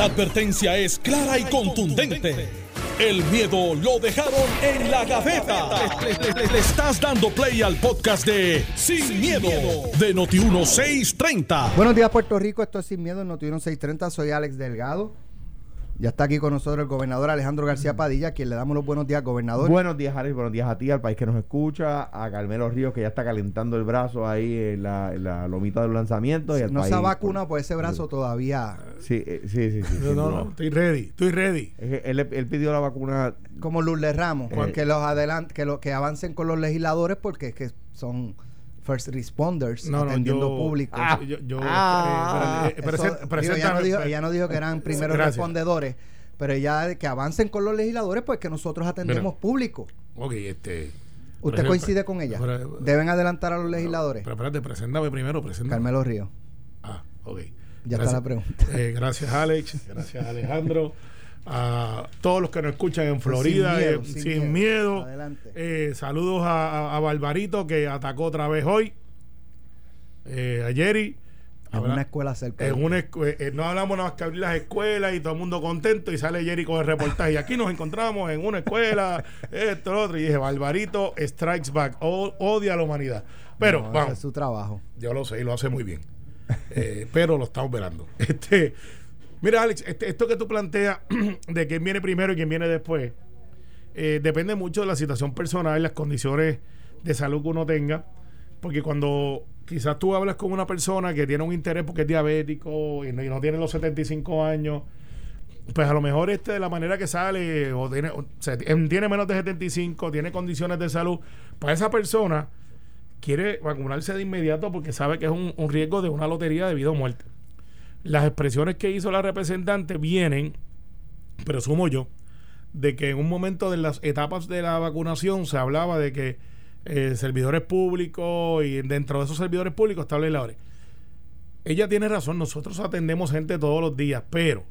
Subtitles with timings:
[0.00, 2.48] La advertencia es clara y contundente.
[2.98, 5.68] El miedo lo dejaron en la gaveta.
[6.00, 9.50] Le, estás dando play al podcast de Sin, miedo,
[9.98, 11.76] de Noti1630.
[11.76, 12.62] Buenos días, Puerto Rico.
[12.62, 14.08] Esto es Sin Miedo en Noti 630.
[14.08, 15.12] Soy Alex Delgado.
[16.00, 18.86] Ya está aquí con nosotros el gobernador Alejandro García Padilla, a quien le damos los
[18.86, 19.68] buenos días, gobernador.
[19.68, 20.34] Buenos días, Alex.
[20.34, 23.22] Buenos días a ti, al país que nos escucha, a Carmelo Ríos, que ya está
[23.22, 26.58] calentando el brazo ahí en la, en la lomita del lanzamiento.
[26.58, 28.78] Y al no país, se ha vacunado, pues ese brazo todavía.
[29.00, 29.82] Sí, eh, sí, sí.
[29.82, 30.44] sí, No, sin no, duda.
[30.44, 31.74] no, estoy ready, estoy ready.
[31.76, 33.34] Él, él pidió la vacuna.
[33.60, 34.72] Como Lourdes Ramos, Eh.
[34.72, 38.36] que los adelant que, lo, que avancen con los legisladores porque es que son
[38.82, 40.96] first responders No, no, atendiendo yo- público.
[40.98, 42.64] Ah, Yo, yo, Ah.
[42.68, 45.36] eh, eh, Eso, digo, presenta- ella, no dijo, ella no dijo que eran primeros Gracias.
[45.36, 45.96] respondedores,
[46.38, 49.40] pero ella que avancen con los legisladores, pues que nosotros atendemos Mira.
[49.40, 49.86] público.
[50.16, 50.90] Ok, este.
[51.42, 52.38] ¿Usted coincide con ella?
[52.40, 54.22] pero- Deben adelantar a los legisladores.
[54.24, 55.70] Pero espérate, preséntame primero, preséntame.
[55.70, 56.28] Carmelo Ríos.
[56.82, 57.40] Ah, ok.
[57.86, 58.66] Ya está la pregunta.
[58.74, 59.74] Eh, gracias, Alex.
[59.88, 60.92] Gracias, Alejandro.
[61.46, 64.92] A todos los que nos escuchan en Florida, Sin miedo, eh, sin sin, miedo.
[64.94, 65.02] miedo.
[65.04, 65.50] Adelante.
[65.54, 68.92] Eh, saludos a, a- a Barbarito que atacó otra vez hoy.
[70.26, 71.16] Eh, a Jerry.
[71.72, 72.66] En Habla- una escuela cerca.
[72.66, 75.38] En una escue- eh, no hablamos nada más que abrir las escuelas y todo el
[75.38, 77.32] mundo contento y sale Jerry con el reportaje.
[77.32, 79.22] Y aquí nos encontramos en una escuela,
[79.52, 80.18] esto, lo otro.
[80.18, 83.24] Y dije, Barbarito strikes back, o- odia a la humanidad.
[83.58, 84.80] Pero No, vamos, es su trabajo.
[84.98, 86.00] yo lo sé y lo hace muy bien.
[86.70, 88.06] Eh, pero lo estamos velando.
[88.18, 88.74] Este,
[89.40, 91.00] mira, Alex, este- esto que tú planteas
[91.48, 93.12] de quién viene primero y quién viene después,
[93.94, 96.58] eh, depende mucho de la situación personal y las condiciones
[97.02, 98.06] de salud que uno tenga.
[98.60, 103.04] Porque cuando quizás tú hablas con una persona que tiene un interés porque es diabético
[103.04, 104.82] y no, y no tiene los 75 años,
[105.74, 109.08] pues a lo mejor este de la manera que sale o tiene, o sea, tiene
[109.08, 111.20] menos de 75, tiene condiciones de salud,
[111.58, 112.48] para esa persona
[113.20, 116.74] quiere vacunarse de inmediato porque sabe que es un, un riesgo de una lotería de
[116.74, 117.24] vida o muerte.
[118.02, 120.54] Las expresiones que hizo la representante vienen,
[121.44, 122.08] presumo yo,
[122.72, 126.38] de que en un momento de las etapas de la vacunación se hablaba de que
[126.86, 130.56] eh, servidores públicos y dentro de esos servidores públicos está legisladores.
[131.64, 134.64] Ella tiene razón, nosotros atendemos gente todos los días, pero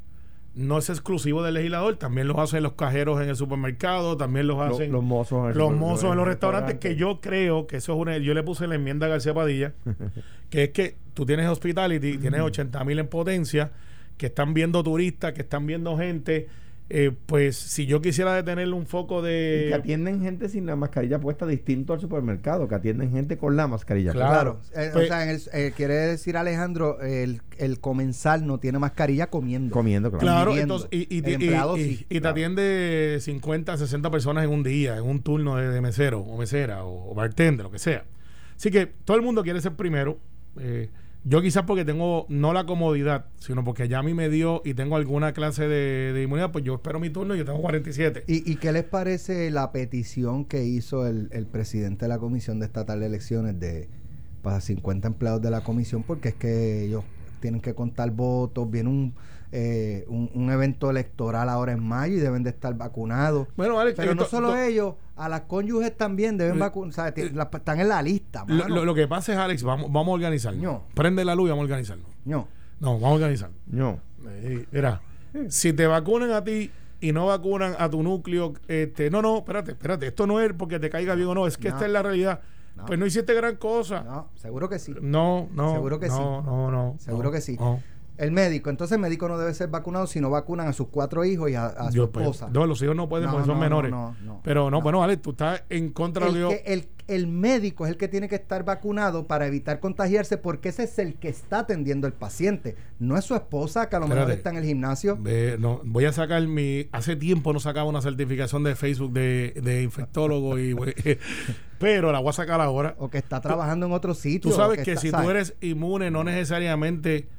[0.59, 4.57] no es exclusivo del legislador, también los hacen los cajeros en el supermercado, también los
[4.57, 6.79] Lo- hacen los mozos en los mozos en los restaurantes, restaurantes.
[6.79, 8.17] que yo creo que eso es una.
[8.17, 9.73] Yo le puse la enmienda a García Padilla,
[10.49, 13.71] que es que tú tienes hospitality, tienes 80 mil en potencia,
[14.17, 16.47] que están viendo turistas, que están viendo gente.
[16.91, 19.27] Eh, pues si yo quisiera detenerle un foco Y que
[19.67, 19.73] de.
[19.75, 24.11] atienden gente sin la mascarilla puesta distinto al supermercado, que atienden gente con la mascarilla
[24.11, 24.55] Claro.
[24.57, 24.83] puesta.
[24.85, 28.79] Eh, Pues- o sea, en el- eh, quiere decir Alejandro, el, el comensal no tiene
[28.79, 29.71] mascarilla comiendo.
[29.73, 30.21] Comiendo, claro.
[30.21, 30.75] Claro, viviendo.
[30.77, 32.31] entonces, y, y- El y- empleado y- sí, y te claro.
[32.31, 36.83] atiende 50, 60 personas en un día, en un turno de, de mesero o mesera
[36.85, 38.05] o, o bartender, lo que sea.
[38.55, 40.17] Así que todo el mundo quiere ser primero.
[40.59, 40.89] eh,
[41.23, 44.73] yo quizás porque tengo no la comodidad, sino porque ya a mí me dio y
[44.73, 48.23] tengo alguna clase de, de inmunidad, pues yo espero mi turno y yo tengo 47.
[48.27, 52.59] ¿Y, y qué les parece la petición que hizo el, el presidente de la Comisión
[52.59, 53.89] de Estatal de Elecciones de
[54.41, 56.03] para 50 empleados de la comisión?
[56.03, 57.03] Porque es que ellos
[57.41, 59.13] tienen que contar votos, viene un,
[59.51, 63.47] eh, un, un evento electoral ahora en mayo y deben de estar vacunados.
[63.57, 66.93] Bueno, Alex, Pero eh, no solo ellos, a las cónyuges también deben Eh, vacunar, o
[66.93, 68.45] sea, ti- la- están en la lista.
[68.47, 68.75] lo, mano.
[68.75, 70.61] lo- lo que pasa es, Alex, vamos, vamos a organizarnos.
[70.63, 70.83] No.
[70.93, 72.07] Prende la luz y vamos a organizarnos.
[72.25, 72.47] No.
[72.79, 73.57] No, vamos a organizarnos.
[73.67, 73.99] No.
[74.27, 75.01] Eh, mira,
[75.49, 76.71] si te vacunan a ti
[77.01, 80.79] y no vacunan a tu núcleo, este, no, no, espérate, espérate, esto no es porque
[80.79, 81.75] te caiga bien o no, es que No.
[81.75, 82.41] esta es la realidad.
[82.75, 82.85] No.
[82.85, 84.03] Pues no hiciste gran cosa.
[84.03, 84.93] No, seguro que sí.
[85.01, 85.73] No, no.
[85.73, 86.21] Seguro que no, sí.
[86.21, 86.95] No, no.
[86.99, 87.57] Seguro no, que sí.
[88.19, 91.23] El médico, entonces el médico no debe ser vacunado si no vacunan a sus cuatro
[91.23, 92.49] hijos y a, a su Yo, pues, esposa.
[92.51, 93.91] no, los hijos no pueden No, porque son no, menores.
[93.91, 94.15] no.
[94.43, 94.81] Pero no, No.
[94.81, 96.61] bueno, Alex, tú estás en contra de lo que yo.
[96.65, 100.83] el, el médico es el que tiene que estar vacunado para evitar contagiarse porque ese
[100.83, 102.75] es el que está atendiendo al paciente.
[102.99, 105.17] No es su esposa que a lo mejor está en el gimnasio.
[105.19, 106.89] Ve, no, voy a sacar mi.
[106.91, 110.75] Hace tiempo no sacaba una certificación de Facebook de, de infectólogo, y,
[111.79, 112.95] pero la voy a sacar ahora.
[112.99, 114.51] O que está trabajando en otro sitio.
[114.51, 115.25] Tú sabes que, está- si ¿sabes?
[115.25, 117.29] tú eres inmune, no necesariamente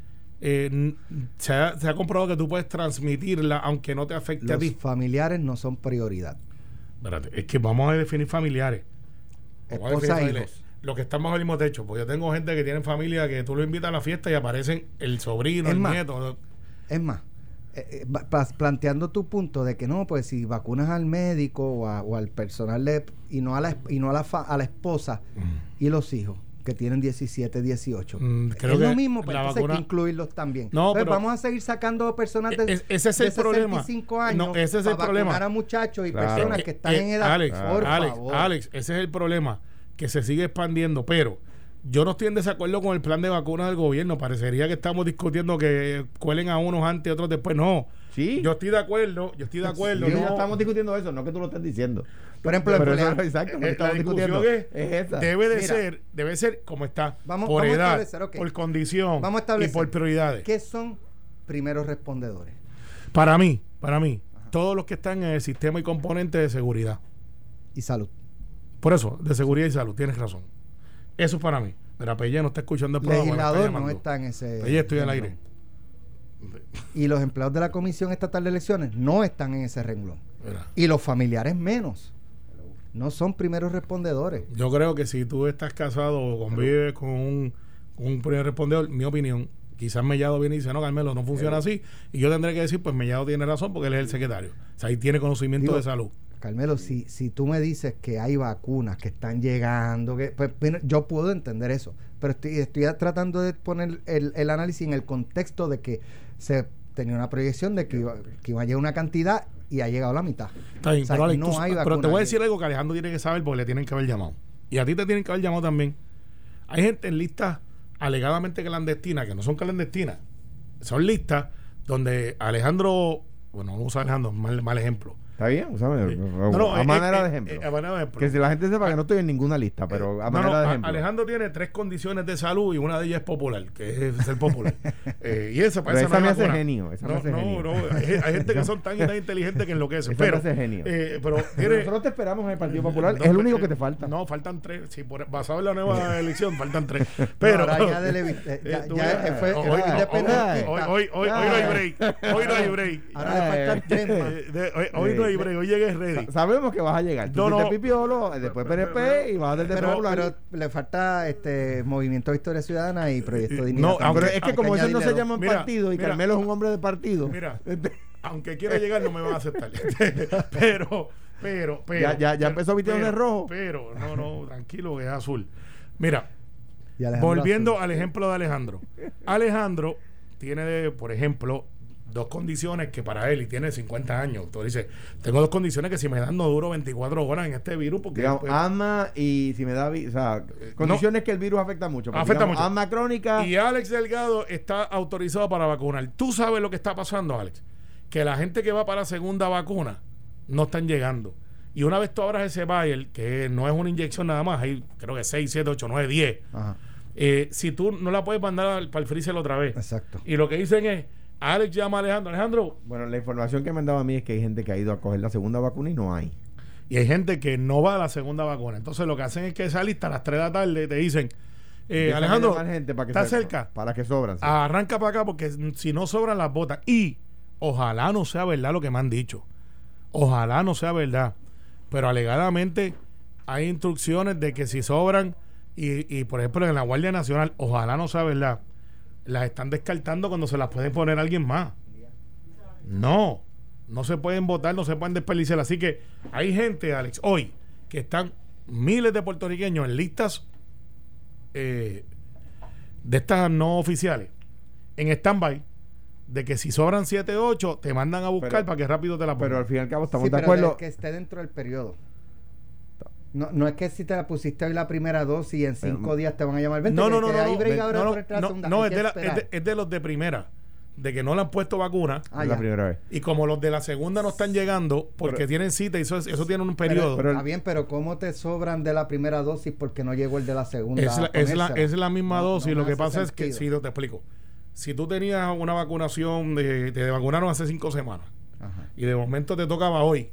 [0.41, 0.95] eh,
[1.39, 4.60] se, ha, se ha comprobado que tú puedes transmitirla aunque no te afecte a Los
[4.60, 4.77] ti.
[4.78, 6.37] familiares no son prioridad.
[6.97, 8.83] Espérate, es que vamos a definir familiares.
[9.71, 10.51] Vamos a Esposa definir familiares.
[10.51, 10.65] hijos.
[10.83, 11.84] Los que están bajo el mismo techo.
[11.87, 14.34] Porque yo tengo gente que tiene familia que tú lo invitas a la fiesta y
[14.34, 16.39] aparecen el sobrino, Es el más, nieto.
[16.89, 17.21] Es más,
[17.75, 22.03] eh, eh, planteando tu punto de que no, pues si vacunas al médico o, a-
[22.03, 24.65] o al personal de- y no a la, y no a la, fa- a la
[24.65, 25.21] esposa
[25.78, 28.18] y los hijos que tienen 17, 18.
[28.21, 30.68] Mm, creo es lo mismo, pues la entonces hay vacuna- que incluirlos también.
[30.72, 33.77] No, Entonces, pero- vamos a seguir sacando personas de, Es- ese es el de problema.
[33.78, 35.30] 65 años No, ese es el para problema.
[35.30, 36.28] vacunar a muchachos y Claro.
[36.34, 37.33] personas Eh, que están eh, en edad.
[37.33, 38.34] Alex, por Alex, favor.
[38.34, 39.60] Alex, ese es el problema,
[39.97, 41.39] que se sigue expandiendo, pero
[41.89, 44.18] yo no estoy en desacuerdo con el plan de vacunas del gobierno.
[44.18, 47.56] Parecería que estamos discutiendo que cuelen a unos antes y otros después.
[47.56, 47.89] No.
[48.15, 48.41] Sí.
[48.42, 50.07] Yo estoy de acuerdo, yo estoy de acuerdo.
[50.07, 50.18] Sí, no.
[50.21, 52.04] ya estamos discutiendo eso, no que tú lo estés diciendo.
[52.42, 55.18] Por ejemplo, pero eso es exacto, Eh, estamos discutiendo es, es esa.
[55.18, 55.66] debe de Mira.
[55.68, 58.36] ser, debe ser como está, Vamos- por vamos a edad, establecer, ok.
[58.36, 60.42] por condición Vamos a y por prioridades.
[60.42, 60.98] ¿Qué son
[61.47, 62.54] primeros respondedores?
[63.12, 67.01] Para mí, para mí, todos los que están en el sistema y componentes de seguridad.
[67.74, 68.09] Y salud.
[68.80, 70.42] Por eso, de seguridad y salud, tienes razón.
[71.18, 71.74] Eso es para mí.
[71.98, 73.24] Mira, Pelle no está escuchando el programa.
[73.27, 74.60] Legislador no está en ese.
[74.65, 75.36] Pelle, estoy al aire.
[76.95, 80.19] Y los empleados de la Comisión Estatal de Elecciones no están en ese renglón.
[80.45, 82.13] Mira, Y los familiares menos.
[82.92, 84.45] No son primeros respondedores.
[84.54, 87.53] yo creo que si tú estás casado o convives con un,
[87.95, 91.59] con un primer respondedor, mi opinión, quizás Mellado viene y dice, no, Carmelo, no funciona
[91.59, 91.83] así.
[92.13, 94.51] Y yo tendré que decir, pues Mellado tiene razón porque él es el secretario.
[94.77, 96.10] O sea, ahí tiene conocimiento Digo, de salud.
[96.41, 100.53] Carmelo, si, si tú me dices que hay vacunas que están llegando, que, pues,
[100.83, 105.04] yo puedo entender eso, pero estoy, estoy tratando de poner el, el análisis en el
[105.04, 106.01] contexto de que
[106.41, 109.89] se tenía una proyección de que iba, que iba a llegar una cantidad y ha
[109.89, 110.48] llegado la mitad.
[110.77, 112.59] Está bien, O sea, pero, Alex, no tú- hay pero te voy a decir algo
[112.59, 114.34] que Alejandro tiene que saber porque le tienen que haber llamado.
[114.71, 115.95] Y a ti te tienen que haber llamado también.
[116.66, 117.59] Hay gente en listas
[118.01, 120.19] alegadamente clandestinas, que no son clandestinas,
[120.81, 121.47] son listas
[121.87, 123.22] donde Alejandro,
[123.53, 125.16] bueno, no usa Alejandro, mal, mal ejemplo.
[125.41, 127.54] Está bien, úsame, No, no, a eh, manera eh, de eh, ejemplo.
[127.54, 128.21] eh, a manera de ejemplo.
[128.21, 130.60] que si la gente sepa que no estoy en ninguna lista, pero a No, manera
[130.60, 130.89] de a- ejemplo.
[130.91, 134.37] Alejandro tiene tres condiciones de salud y una de ellas es popular, que es ser
[134.37, 134.75] popular.
[135.22, 137.63] Eh, y esa parece esa me hace genio, esa me no, hace no, genio.
[137.63, 140.13] no, hay, hay gente que son tan y tan inteligentes que enloquecen.
[140.13, 140.84] Esa me Pero, hace genio.
[140.87, 143.69] eh, pero tiene, nosotros te esperamos en el Partido Popular, es el único eh, que
[143.69, 144.09] te falta.
[144.09, 144.83] No, faltan tres.
[144.91, 147.07] Sí, por, basado en la nueva elección, faltan tres.
[147.39, 147.66] Pero.
[147.66, 152.16] ya eh, eh, hoy, no hay break.
[152.34, 153.01] Hoy no hay break.
[153.15, 154.33] Ahora le faltan tres más.
[154.33, 155.59] Eh, hoy no hay break.
[155.59, 156.27] Hoy llegué ready.
[156.27, 157.30] Sa- Sabemos que vas a llegar.
[157.32, 157.68] Tú No, no.
[157.68, 162.62] pipiolo, después PNP y vas a de Pero, pero le falta este Movimiento de Historia
[162.62, 163.88] Ciudadana y Proyecto Dignidad.
[163.88, 166.09] no, aunque- es que como ellos no se llaman partido y mira.
[166.10, 167.28] Carmelo es un hombre de partido.
[167.28, 167.60] Mira,
[168.22, 169.71] aunque quiera llegar, no me van a aceptar.
[170.50, 171.09] pero,
[171.42, 172.00] pero, pero.
[172.00, 173.47] Ya- ya- ya pero- empezó vistiendo de rojo.
[173.48, 175.47] Pero, no, no, tranquilo, que es azul.
[175.98, 176.30] Mira,
[177.21, 177.84] Volviendo Azul.
[177.84, 178.80] al ejemplo de Alejandro.
[179.24, 179.97] Alejandro
[180.38, 181.65] tiene, por ejemplo,
[182.12, 184.86] dos condiciones que para él, y tiene 50 años, tú dices,
[185.22, 188.21] tengo dos condiciones que si me dan no duro 24 horas en este virus, porque
[188.21, 192.10] Digamos, pues, asma y si me da, o sea, condiciones que el virus afecta mucho.
[192.10, 192.66] Afecta digamos, mucho.
[192.66, 193.47] Asma crónica.
[193.47, 196.09] y Alex Delgado está autorizado para vacunar.
[196.16, 197.62] Tú sabes lo que está pasando, Alex,
[198.09, 199.98] que la gente que va para la segunda vacuna
[200.48, 201.34] no están llegando.
[201.72, 204.83] Y una vez tú abras ese vial, que no es una inyección nada más, hay
[204.98, 206.39] creo que 6, 7, 8, 9, 10.
[206.53, 206.77] Ajá,
[207.15, 209.77] eh, si tú no la puedes mandar al- para el freezer otra vez.
[209.77, 210.21] exacto.
[210.24, 211.04] Y lo que dicen es,
[211.41, 214.22] Alex llama a Alejandro, Alejandro, Bueno, la información que me han dado a mí es
[214.22, 216.33] que hay gente que ha ido a coger la segunda vacuna y no hay.
[216.89, 218.77] y hay gente que no va a la segunda vacuna.
[218.77, 220.95] Entonces lo que hacen es que esa lista a las 3 de la tarde te
[220.97, 221.28] dicen,
[221.89, 223.71] eh, Alejandro, gente para que ¿está cerca?
[223.72, 224.39] Para que sobran.
[224.39, 224.45] sí.
[224.47, 226.81] arranca para acá porque si no sobran las botas.
[226.87, 227.16] Y
[227.59, 229.45] ojalá no sea verdad lo que me han dicho.
[230.13, 231.34] Ojalá no sea verdad.
[231.89, 232.95] Pero alegadamente
[233.47, 235.34] hay instrucciones de que si sobran,
[235.75, 238.60] y, y por ejemplo en la Guardia Nacional, ojalá no sea verdad,
[239.30, 241.72] las están descartando cuando se las pueden poner a alguien más.
[242.86, 243.42] No,
[243.88, 245.59] no se pueden votar, no se pueden desperdiciar.
[245.60, 246.00] Así que
[246.32, 247.53] hay gente, Alex, hoy,
[247.88, 248.32] que están
[248.66, 250.47] miles de puertorriqueños en listas
[251.54, 252.04] eh,
[253.04, 254.28] de estas no oficiales,
[254.97, 255.62] en stand-by,
[256.28, 259.26] de que si sobran 7 8, te mandan a buscar Pero- para que rápido te
[259.26, 259.58] la Pero pongan.
[259.62, 260.70] al fin y al cabo estamos Sí, de pero acuerdo.
[260.70, 261.96] de que esté dentro del periodo.
[263.32, 266.00] No, no es que si te la pusiste hoy la primera dosis y en cinco
[266.02, 266.82] Pero- días te van a llamar.
[266.82, 269.38] Vente, no, no, no, no, hay no, ahora es de, la- esperar.
[269.38, 270.49] es de- es de los de primera,
[270.96, 272.22] de que no le han puesto vacuna.
[272.32, 272.99] Ah, es la primera vez.
[273.10, 276.16] Y como los de la segunda no están llegando porque Pero- tienen cita y eso,
[276.16, 277.16] es- eso tiene un periodo.
[277.16, 280.46] pero- Está bien, pero ¿cómo te sobran de la primera dosis porque no llegó el
[280.46, 281.00] de la segunda?
[281.02, 282.75] es, la, es, la, es la misma No, dosis.
[282.75, 284.22] no lo que pasa es que, si te explico,
[284.72, 288.26] si tú tenías una vacunación, de, te vacunaron hace cinco semanas
[288.58, 288.88] Ajá.
[288.96, 290.30] y de momento te tocaba hoy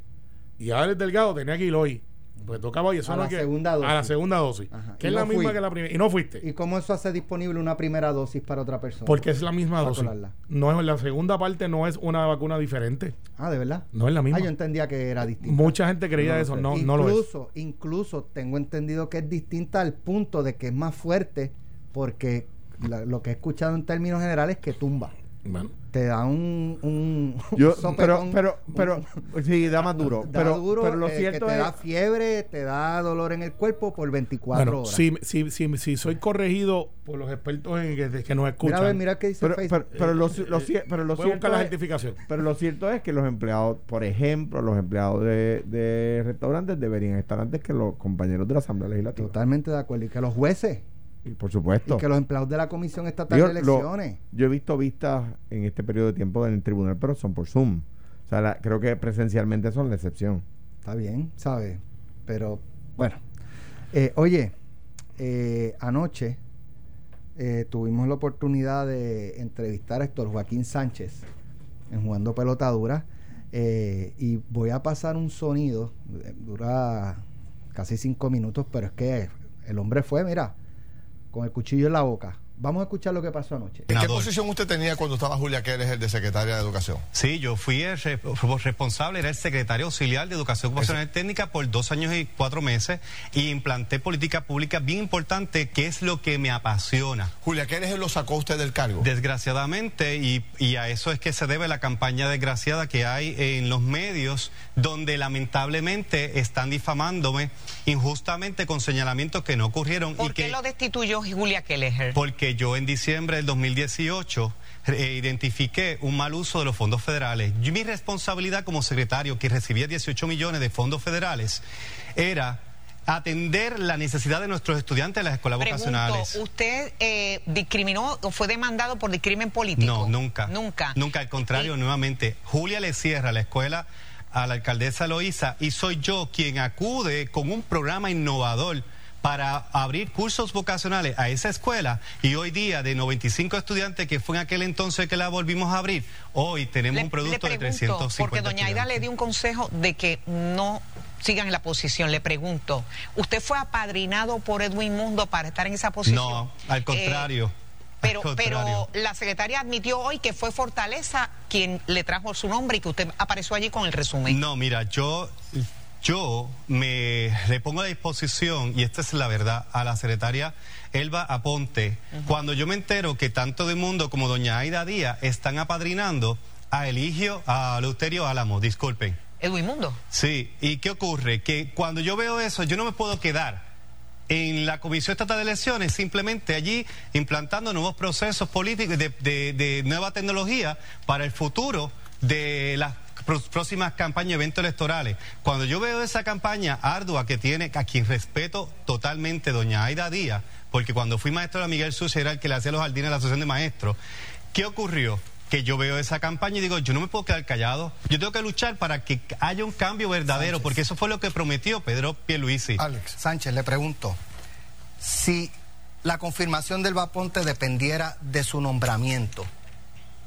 [0.57, 2.01] y Alex Delgado tenía que ir hoy,
[2.47, 2.97] pues tocaba hoy.
[2.97, 3.89] Eso A no la que- segunda dosis.
[3.89, 4.97] A la segunda dosis, Ajá.
[4.97, 5.53] que Y es no la misma fui.
[5.53, 5.93] que la primera.
[5.93, 6.39] Y no fuiste.
[6.41, 9.05] ¿Y cómo eso hace disponible una primera dosis para otra persona?
[9.05, 9.97] porque es la misma dosis.
[10.03, 10.31] colarla.
[10.49, 13.13] No es la segunda parte no es una vacuna diferente.
[13.37, 13.83] Ah, ¿de verdad?
[13.91, 14.37] No es la misma.
[14.39, 15.55] Ah, yo entendía que era distinta.
[15.55, 17.11] Mucha gente creía No eso, no, no lo es.
[17.13, 21.51] incluso, incluso tengo entendido que es distinta al punto de que es más fuerte
[21.91, 22.47] porque
[22.87, 25.11] la- lo que he escuchado en términos generales es que tumba.
[25.49, 29.97] Bueno, Te da un, un Yo, un pero, sopetón, pero, un- pero, sí, da más
[29.97, 30.23] duro.
[30.29, 31.57] da pero, duro, pero lo eh, que cierto te es.
[31.59, 34.93] da fiebre, te da dolor en el cuerpo por 24 bueno horas.
[34.93, 38.79] si, si, si, si soy corregido por los expertos en que, que nos mira, escuchan,
[38.79, 39.85] a ver, mira qué dice Pero, Facebook.
[39.89, 42.15] pero, pero lo, lo cier- pero lo cierto buscar la es- certificación.
[42.27, 47.17] Pero lo cierto es que los empleados, por ejemplo, los empleados de, de restaurantes deberían
[47.17, 49.27] estar antes que los compañeros de la Asamblea Legislativa.
[49.27, 50.05] Totalmente de acuerdo.
[50.05, 50.81] Y que los jueces,
[51.27, 51.95] Y por supuesto.
[51.95, 54.19] Y que los empleados de la Comisión Estatal Digo, de lo- Elecciones.
[54.31, 57.47] yo he visto vistas en este periodo de tiempo en el tribunal, pero son por
[57.47, 57.81] Zoom.
[58.25, 60.41] O sea, la- creo que presencialmente son la excepción.
[60.79, 61.79] Está bien, ¿sabes?
[62.25, 62.59] Pero,
[62.95, 63.15] bueno.
[63.93, 64.51] Eh, oye,
[65.17, 66.37] eh, anoche
[67.37, 71.21] eh, tuvimos la oportunidad de entrevistar a Héctor Joaquín Sánchez
[71.91, 73.05] en Jugando Pelotadura.
[73.53, 75.93] y voy a pasar un sonido,
[76.45, 77.17] dura
[77.73, 79.29] casi cinco minutos, pero es que
[79.67, 80.55] el hombre fue, mira,
[81.37, 82.39] con el cuchillo en la boca.
[82.59, 83.83] Vamos a escuchar lo que pasó anoche.
[83.87, 86.97] ¿En qué posición usted tenía cuando estaba Julia Keres, el de secretaria de Educación?
[87.11, 88.19] Sí, yo fui el re-
[88.63, 92.63] responsable, era el secretario auxiliar de Educación Ocupacional y Técnica por dos años y cuatro
[92.63, 92.99] meses
[93.33, 97.29] y implanté política pública bien importante, que es lo que me apasiona.
[97.41, 99.01] Julia Keres lo sacó usted del cargo.
[99.03, 103.69] Desgraciadamente, y, y a eso es que se debe la campaña desgraciada que hay en
[103.69, 107.51] los medios, donde lamentablemente están difamándome
[107.85, 112.13] injustamente con señalamientos que no ocurrieron y ¿Por que qué lo destituyó Julia Kelleher?
[112.13, 114.53] porque yo en diciembre del 2018
[114.87, 117.51] eh, identifiqué un mal uso de los fondos federales.
[117.61, 121.61] Yo- mi responsabilidad como secretario, que recibía 18 millones de fondos federales,
[122.15, 122.59] era
[123.05, 126.35] atender la necesidad de nuestros estudiantes de las escuelas Pregunto, vocacionales.
[126.35, 129.85] ¿usted eh, discriminó o fue demandado por discrimen político?
[129.85, 130.47] No, nunca.
[130.47, 130.91] Nunca.
[130.95, 132.35] Nunca, al contrario, Eh, nuevamente.
[132.43, 133.87] Julia le cierra la escuela
[134.33, 138.83] a la alcaldesa Loíza y soy yo quien acude con un programa innovador
[139.27, 144.37] para abrir cursos vocacionales a esa escuela y hoy día de 95 estudiantes que fue
[144.37, 147.59] en aquel entonces que la volvimos a abrir, hoy tenemos le- un producto le de
[147.59, 150.81] pregunto, 350 Porque doña Aida le dio un consejo de que no
[151.19, 152.09] sigan en la posición.
[152.09, 152.85] Le pregunto,
[153.17, 156.23] ¿usted fue apadrinado por Edwin Mundo para estar en esa posición?
[156.23, 157.51] No, al Eh, contrario.
[157.99, 162.79] pero, pero la secretaria admitió hoy que fue Fortaleza quien le trajo su nombre y
[162.79, 164.39] que usted apareció allí con el resumen.
[164.39, 165.29] No, mira, yo,
[166.03, 170.53] yo me le pongo a disposición, y esta es la verdad, a la secretaria
[170.93, 175.59] Elba Aponte, cuando yo me entero que tanto de Mundo como doña Aida Díaz están
[175.59, 176.37] apadrinando
[176.71, 179.17] a Eligio, a Leuterio Álamo, disculpen.
[179.39, 179.95] Edwin Mundo.
[180.09, 181.41] Sí, ¿y qué ocurre?
[181.43, 183.67] Que cuando yo veo eso, yo no me puedo quedar
[184.29, 189.83] en la Comisión Estatal de Elecciones, simplemente allí implantando nuevos procesos políticos de, de- de
[189.85, 192.93] nueva tecnología para el futuro de las
[193.27, 195.17] próximas campañas y eventos electorales.
[195.43, 200.43] Cuando yo veo esa campaña ardua que tiene, a quien respeto totalmente, doña Aida Díaz,
[200.71, 203.11] porque cuando fui maestro de Miguel Sucia era el que le hacía los jardines a
[203.11, 203.97] la Asociación de Maestros,
[204.53, 205.19] ¿qué ocurrió?
[205.49, 208.33] que yo veo esa campaña y digo, yo no me puedo quedar callado, yo tengo
[208.33, 212.15] que luchar para que haya un cambio verdadero, porque eso fue lo que prometió Pedro
[212.15, 212.75] Pierluisi.
[212.77, 213.13] Alex.
[213.17, 214.13] Sánchez, le pregunto,
[214.99, 215.49] si
[216.03, 219.45] la confirmación del Vaponte dependiera de su nombramiento,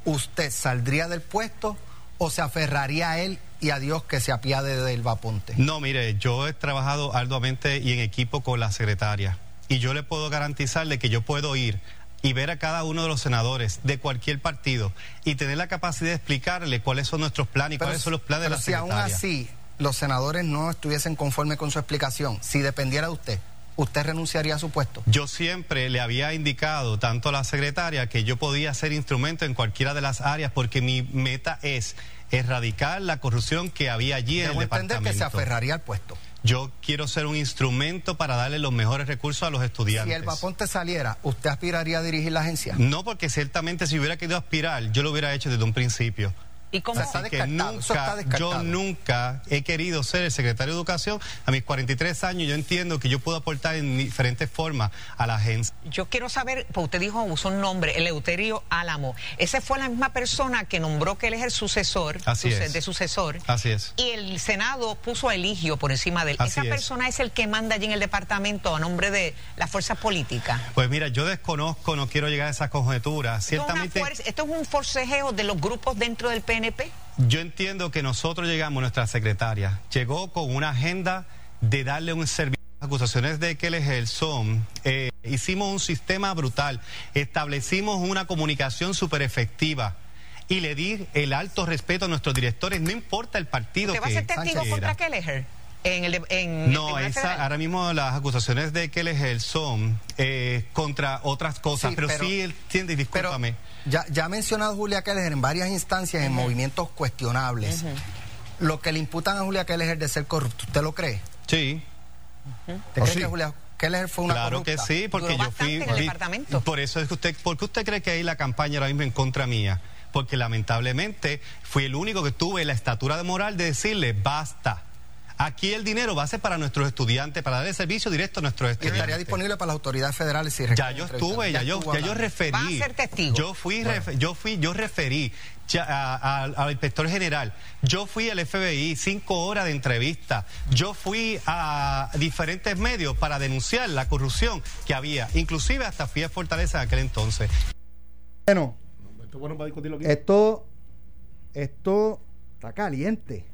[0.07, 1.77] ¿usted saldría del puesto
[2.23, 5.55] o se aferraría a él y a Dios que se apiade del Vaponte?
[5.57, 10.03] No, mire, yo he trabajado arduamente y en equipo con la secretaria y yo le
[10.03, 11.81] puedo garantizarle que yo puedo ir
[12.23, 14.93] y ver a cada uno de los senadores de cualquier partido
[15.25, 18.43] y tener la capacidad de explicarle cuáles son nuestros planes y cuáles son los planes
[18.43, 19.17] de pero la si aún secretaria.
[19.17, 19.49] así
[19.79, 23.39] los senadores no estuviesen conformes con su explicación, si dependiera de usted,
[23.81, 25.03] ¿usted renunciaría a su puesto?
[25.07, 29.55] Yo siempre le había indicado tanto a la secretaria que yo podía ser instrumento en
[29.55, 31.97] cualquiera de las áreas porque mi meta es
[32.31, 35.25] erradicar la corrupción que había allí en el entender que se departamento.
[35.27, 36.17] aferraría al puesto.
[36.43, 40.15] Yo quiero ser un instrumento para darle los mejores recursos a los estudiantes.
[40.15, 42.75] Si el Vaponte saliera, ¿usted aspiraría a dirigir la agencia?
[42.79, 46.33] No, porque ciertamente si hubiera querido aspirar, yo lo hubiera hecho desde un principio.
[46.73, 47.01] ¿Y cómo?
[47.01, 51.21] O sea, está Así que nunca, yo nunca he querido ser el secretario de Educación.
[51.47, 55.35] A mis 43 años yo entiendo que yo puedo aportar en diferentes formas a la
[55.37, 55.75] agencia.
[55.87, 59.17] Yo quiero saber, pues usted dijo, usó un nombre, Eleuterio Álamo.
[59.39, 62.73] Ese fue la misma persona que nombró que él es el sucesor, Así suce- es.
[62.73, 63.39] de sucesor.
[63.49, 63.93] Así es.
[63.97, 66.37] Y el Senado puso a Eligio por encima de él.
[66.39, 66.69] Así Esa es.
[66.69, 70.61] persona es el que manda allí en el departamento a nombre de las fuerzas políticas.
[70.75, 73.43] Pues mira, yo desconozco, no quiero llegar a esas conjeturas.
[73.45, 76.60] Esto es, una Ciertamente, fuerza- esto es un forcejeo de los grupos dentro del PNP.
[77.29, 81.27] Yo entiendo que nosotros llegamos, nuestra secretaria, llegó con una agenda
[81.61, 82.61] de darle un servicio.
[82.81, 86.81] Las acusaciones de que el son, eh, hicimos un sistema brutal,
[87.13, 89.97] establecimos una comunicación súper efectiva
[90.49, 94.07] y le di el alto respeto a nuestros directores, no importa el partido ¿Usted va
[94.07, 94.95] a que ser testigo contra.
[94.95, 95.45] Kelleher?
[95.83, 97.41] En el, de- en No, esa, Federal?
[97.41, 101.97] ahora mismo las acusaciones de que él es el son eh, contra otras cosas, Sí,
[101.97, 102.99] pero, pero- sí, él tiende, Pero
[103.31, 103.55] discúlpame.
[103.87, 107.85] ya, ya ha mencionado Julia Keller en varias instancias en movimientos cuestionables.
[108.59, 111.21] Lo que le imputan a Julia Keller de ser corrupto, ¿usted lo cree?
[111.47, 111.83] Sí,
[112.67, 113.19] ¿Usted ¿Oh, cree sí?
[113.21, 114.73] que Julia Keller fue una claro corrupta?
[114.87, 115.75] que sí, porque Duró yo fui.
[115.77, 116.61] en el vi- departamento.
[116.61, 119.03] Por eso es que usted, ¿por qué usted cree que hay la campaña ahora mismo
[119.03, 119.81] en contra mía?
[120.13, 124.83] Porque lamentablemente fui el único que tuve la estatura de moral de decirle basta.
[125.43, 128.43] Aquí el dinero va a ser para nuestros estudiantes, para dar el servicio directo a
[128.43, 128.99] nuestros Y estudiantes.
[129.01, 132.51] estaría disponible para las autoridades federales si Ya yo estuve, ya, yo, ya yo referí.
[132.53, 133.35] Va a ser testigo.
[133.35, 135.33] Yo fui, ref- yo fui, yo referí
[135.67, 137.55] ya a- a- al inspector general.
[137.81, 140.45] Yo fui al FBI, cinco horas de entrevista.
[140.69, 145.29] Yo fui a diferentes medios para denunciar la corrupción que había.
[145.33, 147.51] Inclusive hasta fui a Fortaleza en aquel entonces.
[148.45, 148.77] Bueno,
[149.23, 150.07] Esto es bueno para discutirlo aquí.
[150.07, 150.67] esto,
[151.55, 152.21] esto
[152.57, 153.47] está caliente.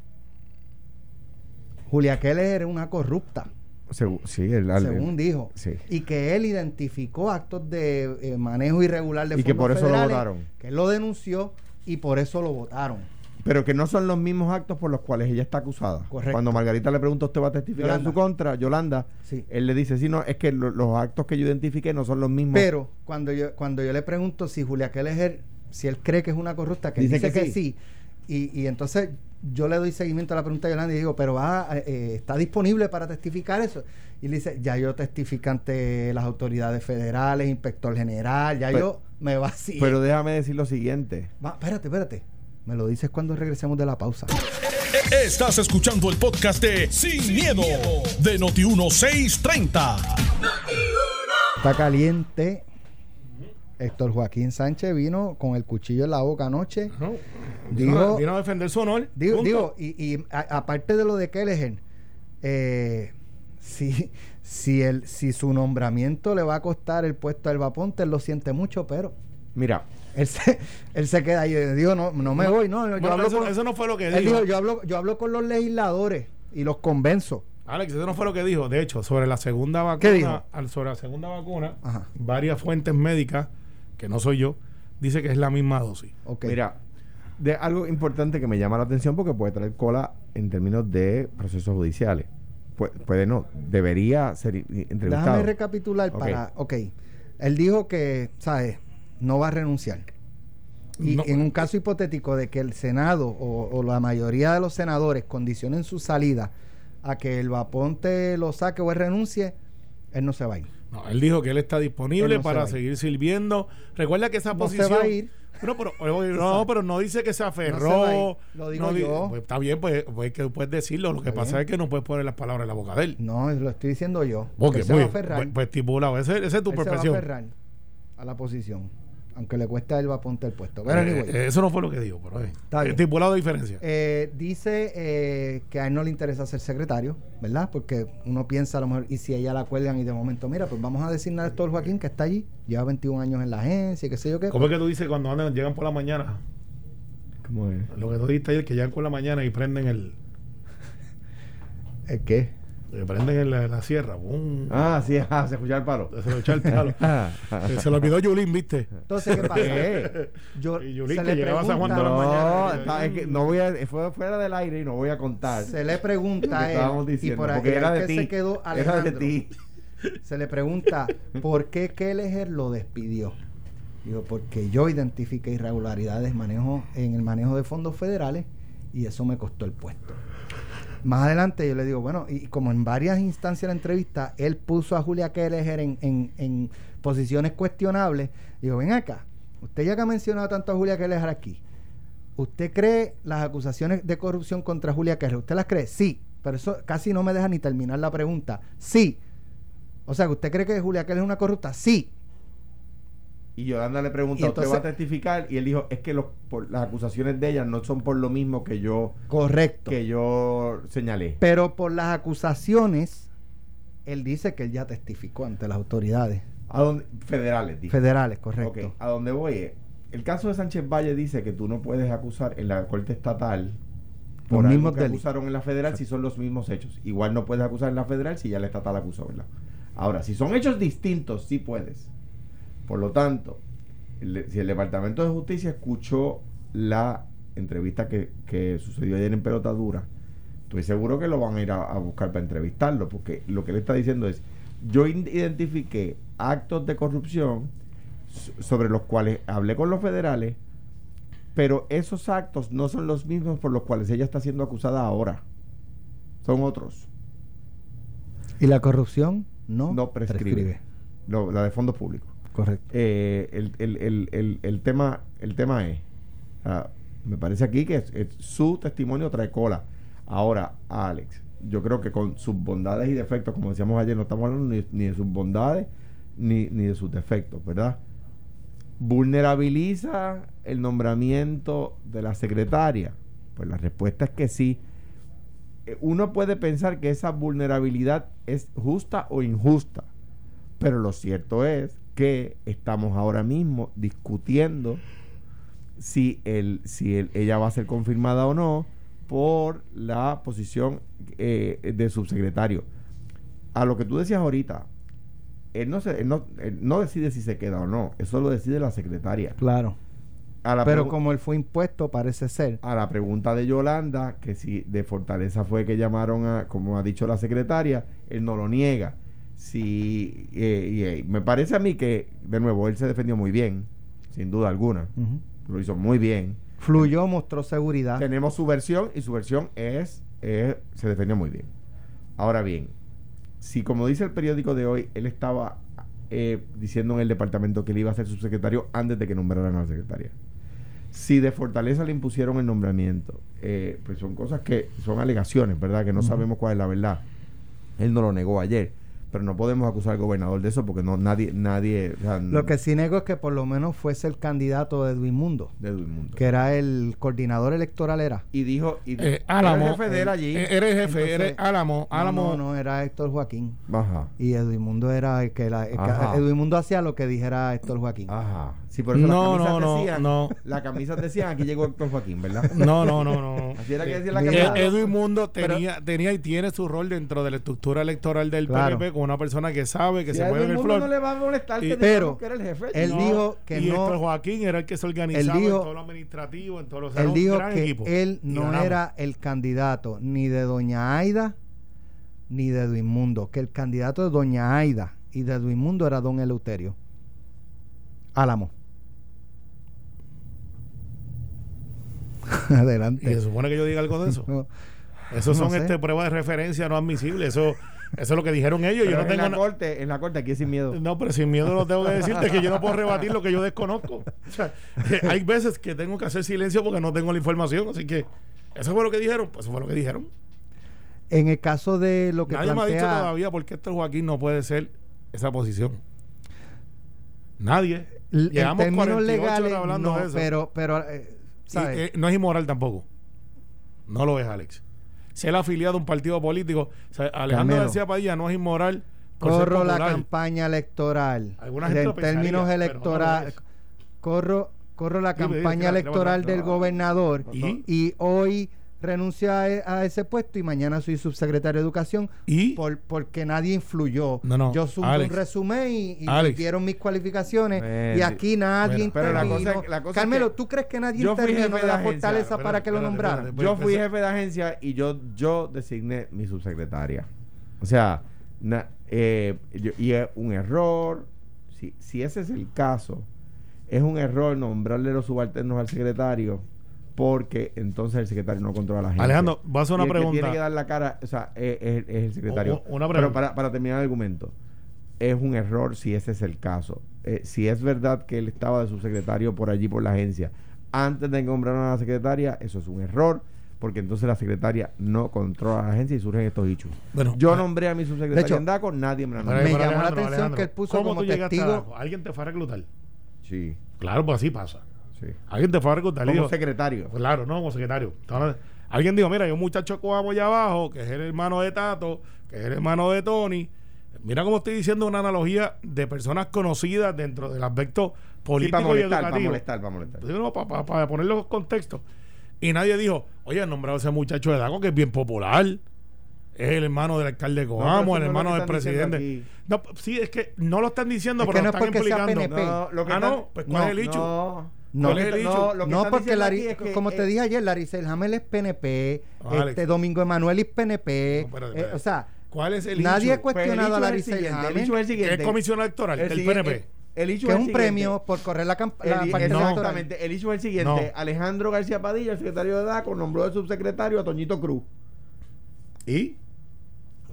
[1.90, 3.46] Julia Keller era una corrupta,
[3.90, 5.50] Segu- sí, el, al- según dijo.
[5.54, 5.74] sí.
[5.88, 9.88] Y que él identificó actos de eh, manejo irregular de Y que fondos por eso
[9.88, 10.38] lo votaron.
[10.58, 11.52] Que él lo denunció
[11.84, 12.98] y por eso lo votaron.
[13.44, 16.00] Pero que no son los mismos actos por los cuales ella está acusada.
[16.08, 16.32] Correcto.
[16.32, 18.08] Cuando Margarita le pregunta, ¿usted va a testificar Yolanda.
[18.08, 18.54] en su contra?
[18.56, 19.44] Yolanda, Sí.
[19.48, 22.18] él le dice, sí, no, es que lo- los actos que yo identifiqué no son
[22.18, 22.54] los mismos.
[22.54, 26.36] Pero cuando yo cuando yo le pregunto si Julia Keller, si él cree que es
[26.36, 27.76] una corrupta, que Dice dice, que que, sí.
[28.26, 29.10] Y, y entonces
[29.52, 32.36] yo le doy seguimiento a la pregunta de Yolanda y digo, pero va, eh, está
[32.36, 33.84] disponible para testificar eso.
[34.22, 39.02] Y le dice, ya yo testifico ante las autoridades federales, inspector general, ya Pero- yo
[39.20, 39.80] me vacío.
[39.80, 41.30] Pero déjame decir lo siguiente.
[41.44, 42.22] Va, espérate, espérate.
[42.64, 44.26] Me lo dices cuando regresemos de la pausa.
[45.24, 47.62] Estás escuchando el podcast de Sin, miedo,
[48.20, 49.96] de Noti1630.
[51.56, 52.64] Está caliente.
[53.78, 56.90] Héctor Joaquín Sánchez vino con el cuchillo en la boca anoche.
[56.98, 57.12] No.
[57.70, 59.08] Dijo- Vino a- vino a defender su honor.
[59.14, 61.78] Digo, digo y, y a- aparte de lo de Kelleher,
[62.42, 63.12] eh,
[63.60, 64.10] si,
[64.42, 68.18] si, el, si su nombramiento le va a costar el puesto al Vaponte, él lo
[68.18, 69.12] siente mucho, pero
[69.54, 70.58] Mira, él se,
[70.94, 71.54] él se queda ahí.
[71.74, 72.84] Digo, no, no me voy, no.
[72.86, 74.34] Yo Bueno, hablo eso, con, eso no fue lo que él dijo.
[74.34, 77.42] dijo, yo hablo, yo hablo con los legisladores y los convenzo.
[77.64, 78.68] Alex, eso no fue lo que dijo.
[78.68, 80.42] De hecho, sobre la segunda vacuna, ¿Qué dijo?
[80.68, 82.06] sobre la segunda vacuna, Ajá.
[82.18, 83.48] varias fuentes médicas,
[83.96, 84.56] que no soy yo,
[85.00, 86.12] dice que es la misma dosis.
[86.24, 86.44] Ok.
[86.46, 86.76] mira,
[87.38, 91.28] de algo importante que me llama la atención porque puede traer cola en términos de
[91.36, 92.26] procesos judiciales.
[92.76, 95.10] Puede, puede no, debería ser entrevistado.
[95.26, 96.18] Déjame recapitular Ok.
[96.18, 96.52] para.
[96.56, 96.74] Ok.
[97.38, 98.78] Él dijo que, ¿sabes?
[99.20, 100.00] No va a renunciar.
[100.98, 101.24] Y No.
[101.26, 105.24] en un caso hipotético de que el Senado o, o la mayoría de los senadores
[105.24, 106.52] condicionen su salida
[107.02, 109.54] a que el Vaponte lo saque o él renuncie,
[110.12, 110.66] él no se va a ir.
[110.92, 113.68] No, él dijo que él está disponible Él no se va para seguir sirviendo.
[113.96, 114.98] Recuerda que esa No se posición.
[115.00, 115.30] va a ir.
[115.62, 115.92] No, pero,
[116.34, 118.36] no, pero no dice que se aferró.
[118.52, 118.58] Se.
[118.58, 119.26] Lo digo di- yo.
[119.30, 121.14] pues está bien, pues, pues que puedes decirlo.
[121.14, 121.60] Lo que Está pasa bien.
[121.62, 123.16] es que no puedes poner las palabras en la boca de él.
[123.18, 124.48] No, lo estoy diciendo yo.
[124.60, 125.38] Él se muy va a aferrar.
[125.38, 126.18] Pues, pues estipulado.
[126.18, 127.44] Esa es tu Él se va a aferrar
[128.18, 128.90] a la posición.
[129.36, 130.82] Aunque le cueste a él Vaponte el puesto.
[130.82, 131.24] Pero Eh, anyway.
[131.28, 132.92] eh, eso no fue lo que dijo, pero eh, Está bien.
[132.92, 133.78] estipulado de diferencia.
[133.82, 137.68] Eh, dice eh, que a él no le interesa ser secretario, ¿verdad?
[137.70, 140.48] Porque uno piensa a lo mejor, y si a ella la cuelgan y de momento,
[140.48, 143.50] mira, pues vamos a designar a Héctor Joaquín que está allí, lleva 21 años en
[143.50, 144.48] la agencia, y qué sé yo qué.
[144.48, 146.38] ¿Cómo es que tú dices cuando andan, llegan por la mañana?
[147.46, 147.82] ¿Cómo es?
[147.98, 150.14] Lo que tú dijiste ayer, que llegan por la mañana y prenden el.
[152.08, 152.50] ¿El qué?
[152.92, 154.14] Eh, prenden el- la, la sierra.
[154.14, 154.68] ¡bum!
[154.70, 156.10] Ah, sí, ah, se escucha el palo.
[156.22, 156.94] Se lo echa el palo.
[157.68, 158.88] Eh, Se lo olvidó Yulín, ¿viste?
[158.90, 159.60] Entonces, ¿qué pasa?
[160.60, 162.80] Yo, Y Yulín, se que le llegaba a San Juan pregunta- de la No, mañana.
[162.80, 165.64] está- es que no voy a, fue fuera del aire y no voy a contar.
[165.64, 168.16] Se le pregunta a que él, estábamos y por ahí era de que ti.
[168.16, 169.48] se quedó Era de Alejandro, ti.
[170.22, 171.06] se le pregunta,
[171.42, 173.32] ¿por qué Kelleher lo despidió?
[174.04, 178.44] Digo, porque yo identifiqué irregularidades manejo, en el manejo de fondos federales
[178.92, 180.14] y eso me costó el puesto.
[181.06, 184.56] Más adelante yo le digo, bueno, y como en varias instancias de la entrevista, él
[184.56, 188.30] puso a Julia Kelleher en, en- en posiciones cuestionables.
[188.60, 189.24] Digo, ven acá,
[189.60, 191.60] usted ya que ha mencionado tanto a Julia Kelleher aquí,
[192.36, 195.38] ¿usted cree las acusaciones de corrupción contra Julia Kelleher?
[195.38, 195.86] ¿Usted las cree?
[195.86, 198.60] Sí, pero eso casi no me deja ni terminar la pregunta.
[198.78, 199.18] Sí.
[200.06, 201.72] O sea, ¿usted cree que Julia Kelleher es una corrupta?
[201.72, 202.10] Sí.
[203.56, 205.46] Y Yolanda le pregunta, Y ¿usted va a testificar?
[205.50, 208.28] Y él dijo, es que los, por- las acusaciones de ella no son por lo
[208.28, 209.90] mismo que yo, Correcto.
[209.90, 211.36] que yo señalé.
[211.40, 213.30] Pero por las acusaciones,
[214.04, 217.06] él dice que él ya testificó ante las autoridades ¿A dónde?
[217.24, 217.92] Federales, dijo.
[217.92, 218.88] federales, correcto.
[218.88, 219.70] Ok, a dónde voy
[220.12, 223.72] el caso de Sánchez Valle dice que tú no puedes acusar en la corte estatal
[224.42, 225.24] Los por algo mismos que delitos.
[225.24, 227.00] acusaron en la federal si son los mismos hechos.
[227.04, 229.46] Igual no puedes acusar en la federal si ya la estatal acusó, ¿verdad?
[229.94, 232.08] Ahora, si son hechos distintos, sí puedes.
[232.86, 233.58] Por lo tanto,
[234.20, 236.40] si el Departamento de Justicia escuchó
[236.72, 240.04] la entrevista que, que sucedió ayer en Pelota Dura,
[240.64, 243.70] estoy seguro que lo van a ir a, a buscar para entrevistarlo, porque lo que
[243.72, 244.42] él está diciendo es,
[244.88, 247.70] yo identifiqué actos de corrupción
[248.28, 250.54] so- sobre los cuales hablé con los federales,
[251.54, 255.40] pero esos actos no son los mismos por los cuales ella está siendo acusada ahora.
[256.44, 257.08] Son otros.
[258.60, 260.80] Y la corrupción no, No prescribe.
[261.26, 262.28] No, la de fondos públicos.
[262.56, 262.86] Correcto.
[262.92, 265.98] Eh, el, el- el- el- tema, el tema es,
[267.26, 269.84] me parece aquí que es- su testimonio trae cola.
[270.26, 274.46] Ahora, Alex, yo creo que con sus bondades y defectos, como decíamos ayer, no estamos
[274.46, 275.86] hablando ni, ni de sus bondades
[276.38, 277.98] ni, ni de sus defectos, ¿verdad?
[278.98, 283.12] ¿Vulnerabiliza el nombramiento de la secretaria?
[283.54, 284.78] Pues la respuesta es que sí.
[285.86, 290.04] Eh, Uno puede pensar que esa vulnerabilidad es justa o injusta,
[290.78, 294.98] pero lo cierto es que estamos ahora mismo discutiendo
[295.98, 298.84] si, el, si el- ella va a ser confirmada o no
[299.28, 301.00] por la posición
[301.38, 302.82] eh, de subsecretario.
[303.74, 304.86] A lo que tú decías ahorita,
[305.74, 308.50] él no, se, él no, él no decide si se queda o no, eso lo
[308.50, 309.50] decide la secretaria.
[309.58, 309.96] Claro.
[310.62, 312.78] A la Pero como él fue impuesto, parece ser.
[312.82, 317.02] a la pregunta de Yolanda, que si de Fortaleza fue que llamaron a, como ha
[317.04, 319.14] dicho la secretaria, él no lo niega.
[319.56, 323.50] Si, eh, y, eh, me parece a mí que, de nuevo, él se defendió muy
[323.50, 323.84] bien,
[324.30, 325.06] sin duda alguna.
[325.68, 326.56] Lo hizo muy bien.
[326.78, 328.18] Fluyó, mostró seguridad.
[328.18, 331.64] Tenemos su versión y su versión es, es- se defendió muy bien.
[332.36, 332.88] Ahora bien,
[333.58, 335.78] si como dice el periódico de hoy, él estaba
[336.30, 339.74] eh, diciendo en el departamento que él iba a ser subsecretario antes de que nombraran
[339.74, 340.30] a la secretaria.
[341.10, 346.04] Si de Fortaleza le impusieron el nombramiento, eh, pues son cosas que son alegaciones, ¿verdad?
[346.04, 347.20] Que no sabemos cuál es la verdad.
[347.98, 348.92] Él no lo negó ayer,
[349.36, 352.64] pero no podemos acusar al gobernador de eso porque no nadie nadie o sea, Lo
[352.64, 355.90] que sí nego es que por lo menos fuese el candidato de Edwin Mundo, de
[355.90, 356.36] Edwin Mundo.
[356.36, 358.44] que era el coordinador electoral, era.
[358.52, 360.56] y dijo y Eh, era el jefe de él allí.
[360.56, 362.06] eh, Eres jefe, Entonces, eres Álamo.
[362.10, 362.56] Álamo.
[362.56, 363.76] No, no, era Héctor Joaquín.
[363.92, 364.28] Ajá.
[364.38, 366.38] Y Edwin Mundo era el que, la, el que-.
[366.38, 368.30] Edwin Mundo hacía lo que dijera Héctor Joaquín.
[368.30, 368.72] Ajá.
[368.88, 370.48] Sí, por eso No, las camisas no, no, decían, no.
[370.64, 372.70] las camisas decían, aquí llegó Héctor Joaquín, ¿verdad?
[372.74, 373.74] No, no, no, no.
[373.78, 374.84] Así era que decía la Mira, Eh, camisa.
[374.86, 378.68] Edwin Mundo Pero- tenía, tenía y tiene su rol dentro de la estructura electoral del
[378.68, 378.96] Claro.
[378.98, 381.00] PNP una persona que sabe que Si se en Edwin el flor.
[381.00, 382.86] no le va a molestar Y- que Pero, que era el jefe.
[382.94, 383.18] él No.
[383.18, 386.80] dijo que y no- Joaquín era el que se organizaba dijo- en todo lo administrativo,
[386.80, 388.04] en todo lo o sea, Él dijo gran que equipo.
[388.06, 391.54] él Y no era el candidato ni de Doña Aida
[392.48, 396.20] ni de Edwin Mundo, que el candidato de Doña Aida y de Edwin Mundo era
[396.20, 396.94] Don Eleuterio.
[398.34, 398.70] Álamo.
[402.70, 403.34] Y Adelante.
[403.34, 404.44] se supone que yo diga algo de eso.
[405.34, 407.48] No, son este, pruebas de referencia no admisibles.
[407.48, 407.74] Eso,
[408.16, 409.04] eso es lo que dijeron ellos.
[409.06, 410.94] Pero yo no en tengo la corte, en la corte aquí es sin miedo.
[411.00, 413.52] No, pero sin miedo lo tengo que decirte que yo no puedo rebatir lo que
[413.52, 414.16] yo desconozco.
[414.48, 414.72] O sea,
[415.10, 417.88] eh, hay veces que tengo que hacer silencio porque no tengo la información.
[417.88, 418.24] Así que,
[418.74, 419.50] eso fue lo que dijeron.
[419.52, 420.28] Pues eso fue lo que dijeron.
[421.30, 424.26] En el caso de lo que Nadie me ha dicho todavía por qué este Joaquín
[424.26, 424.90] no puede ser
[425.32, 425.92] esa posición.
[427.58, 428.06] Nadie.
[428.30, 430.34] l- en términos 48 horas legales, hablando no, de eso.
[430.34, 431.36] pero, pero eh,
[431.74, 433.04] eh, no es inmoral tampoco.
[434.06, 434.82] No lo es, Alex.
[435.36, 437.76] Ser afiliado a un partido político, o sea, Alejandro.
[437.76, 439.02] García Padilla no es inmoral.
[439.38, 441.56] corro la campaña electoral.
[441.58, 443.54] Alguna gente en términos no electorales.
[443.54, 443.60] es.
[444.20, 447.84] corro, corro la dime, campaña electoral del gobernador ¿Y?
[447.86, 448.70] y hoy
[449.00, 452.74] renuncio a, e- a ese puesto y mañana soy subsecretario de educación ¿Y?
[452.74, 454.40] por, porque nadie influyó.
[454.42, 455.30] No, no, Yo subí Alex.
[455.30, 459.72] un resumen y, y dieron mis cualificaciones Eh, y aquí nadie bueno, pero la intervino.
[459.74, 461.80] cosa es- la cosa es Carmelo, que ¿tú crees que nadie yo fui intervino jefe
[461.82, 462.12] de la agencia.
[462.30, 463.56] fortaleza para que lo nombraran?
[463.56, 467.26] Yo fui jefe de agencia y yo, yo designé mi subsecretaria.
[467.80, 468.22] O sea,
[468.60, 471.26] na- eh, yo- y es un error.
[471.78, 473.22] Si, si ese es el caso,
[473.88, 476.60] es un error nombrarle los subalternos al secretario
[477.16, 479.24] porque entonces el secretario no controla la agencia.
[479.24, 480.32] Alejandro, voy a hacer una Y el que pregunta.
[480.40, 482.82] tiene que dar la cara, o sea, es, es- es el secretario.
[482.86, 483.32] O- una Pero pregunta.
[483.32, 484.52] para, para terminar el argumento,
[485.18, 487.00] es un error si ese es el caso.
[487.24, 490.52] Eh, si es verdad que él estaba de subsecretario por allí, por la agencia,
[490.92, 493.40] antes de nombrar a la secretaria, eso es un error,
[493.78, 496.90] porque entonces la secretaria no controla la agencia y surgen estos hechos.
[497.14, 499.52] Bueno, Yo ah, nombré a mi subsecretaria De hecho, en DACO, nadie me la Pero-
[499.56, 499.64] nombró.
[499.72, 501.96] Me pero llamó la atención Alejandro, que él puso ¿cómo como tú a Daco?
[501.96, 502.84] ¿Alguien te fue a reclutar?
[503.42, 504.80] Sí, Claro, pues así pasa.
[505.20, 505.26] Sí.
[505.48, 506.28] Alguien te fue a reclutar.
[506.28, 507.08] y Como secretario.
[507.10, 508.12] Claro, no, como secretario.
[508.88, 512.22] Alguien dijo, mira, hay un muchacho coamo allá abajo, que es el hermano de Tato,
[512.48, 513.68] que es el hermano de Tony.
[514.22, 518.14] Mira cómo estoy diciendo una analogía de personas conocidas dentro del aspecto
[518.46, 519.50] Sí, político para y molestar, para educativo.
[519.50, 520.20] molestar, para molestar.
[520.20, 522.00] Pues, no, para poner los contextos.
[522.60, 525.66] Y nadie dijo, oye, han nombrado a ese muchacho de Daco que es bien popular.
[526.54, 529.42] Es el hermano del alcalde de Coamo, el hermano del presidente.
[529.66, 532.56] No, sí, es que no lo están diciendo, Es pero que no es están implicando.
[532.56, 534.70] No, lo que ah, no, pues ¿cuál es el hecho?
[534.96, 535.74] No, No, ¿Cuál es el no, hecho?
[535.74, 536.32] lo que No, porque
[536.70, 539.68] es que, como te eh, dije ayer, Laricel Hamel es PNP, Alex.
[539.70, 543.42] este Domingo Emanuel es PNP, No, espérate, eh, o sea, ¿Cuál es el nadie ha
[543.42, 545.42] pues, cuestionado a hecho Laricel Hamel, hecho es el que siguiente.
[545.42, 546.84] es comisionado electoral El del siguiente- PNP.
[547.16, 547.72] El hecho que es un siguiente.
[547.86, 549.36] premio por correr la, camp- El- la parte no.
[549.38, 549.68] electoral.
[549.72, 550.24] exactamente.
[550.24, 550.90] El issue es el siguiente.
[550.90, 551.18] No.
[551.18, 554.82] Alejandro García Padilla, el secretario de DACO, nombró de subsecretario a Toñito Cruz.
[556.06, 556.36] ¿Y?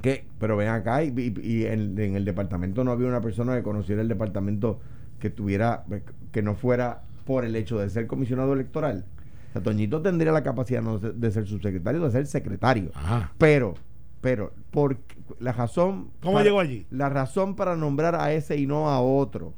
[0.01, 0.25] ¿Qué?
[0.39, 3.63] Pero ven acá, y, y- y en, en el departamento no había una persona que
[3.63, 4.79] conociera el departamento
[5.19, 5.83] que tuviera,
[6.31, 9.05] que no fuera por el hecho de ser comisionado electoral.
[9.49, 12.91] O sea, Toñito tendría la capacidad no de de ser subsecretario, de ser secretario.
[12.93, 13.31] Ajá.
[13.37, 13.75] Pero
[14.21, 14.97] pero por
[15.39, 16.85] la razón ¿Cómo para- llegó allí?
[16.89, 19.53] La razón para nombrar a ese y no a otro.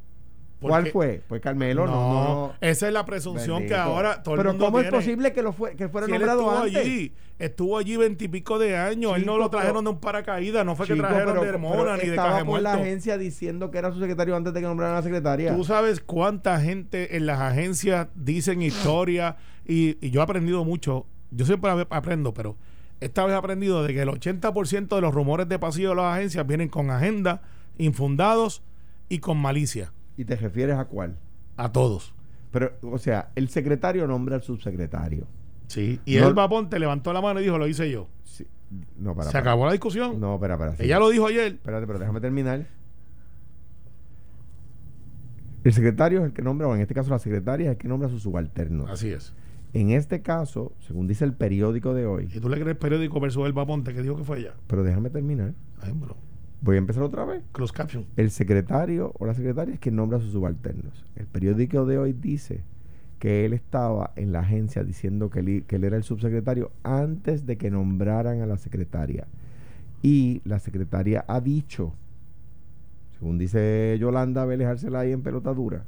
[0.66, 1.22] ¿Por ¿Cuál fue?
[1.28, 4.80] Pues Carmelo no, no, esa es la presunción que ahora todo Pero el mundo ¿cómo
[4.80, 6.76] es posible que lo fue que fuera Si él nombrado estuvo antes?
[6.78, 9.16] allí, estuvo allí veintipico de años.
[9.16, 11.50] él no Chico, lo trajeron de un paracaídas, no fue que Chico, trajeron pero- de
[11.50, 12.84] Hermona ni de Caje por la Muerto.
[12.84, 15.56] agencia diciendo que era su secretario antes de que nombraran a la secretaria.
[15.56, 19.36] Tú sabes cuánta gente en las agencias dicen historia
[19.68, 21.06] y, y yo he aprendido mucho.
[21.32, 22.56] Yo siempre ap- aprendo, pero
[23.02, 26.16] esta vez he aprendido de que el 80% de los rumores de pasillo de las
[26.18, 27.42] agencias vienen con agenda,
[27.78, 28.62] infundados
[29.10, 29.92] y con malicia.
[30.18, 31.18] ¿Y te refieres a cuál?
[31.58, 32.14] A todos.
[32.52, 35.28] Pero, o sea, el secretario nombra al subsecretario.
[35.68, 36.00] Sí.
[36.06, 38.08] Y No- él, Ponte, levantó la mano y dijo, lo hice yo.
[38.24, 38.46] Sí.
[38.98, 39.30] No, para.
[39.32, 40.20] Se acabó la discusión.
[40.20, 40.76] No, espera, espera.
[40.76, 40.84] sí.
[40.84, 41.54] Ella lo dijo ayer.
[41.54, 42.66] Espérate, pero déjame terminar.
[45.64, 47.88] El secretario es el que nombra, o en este caso la secretaria es el que
[47.88, 48.90] nombra a sus subalternos.
[48.90, 49.34] Así es.
[49.74, 53.20] En este caso, según dice el periódico de hoy, Y tú le crees el periódico
[53.20, 54.54] versus el Ponte que dijo que fue ella.
[54.68, 55.54] pero déjame terminar.
[55.82, 56.16] Ay, bro.
[56.66, 57.44] Voy a empezar otra vez.
[57.52, 58.06] Close caption.
[58.18, 61.06] El secretario o la secretaria es quien nombra a sus subalternos.
[61.16, 62.62] El periódico de hoy dice
[63.20, 67.46] que él estaba en la agencia diciendo que él, que él era el subsecretario antes
[67.46, 69.28] de que nombraran a la secretaria.
[70.02, 71.94] Y la secretaria ha dicho,
[73.20, 75.86] según dice Yolanda Vélez Arcelay en pelotadura,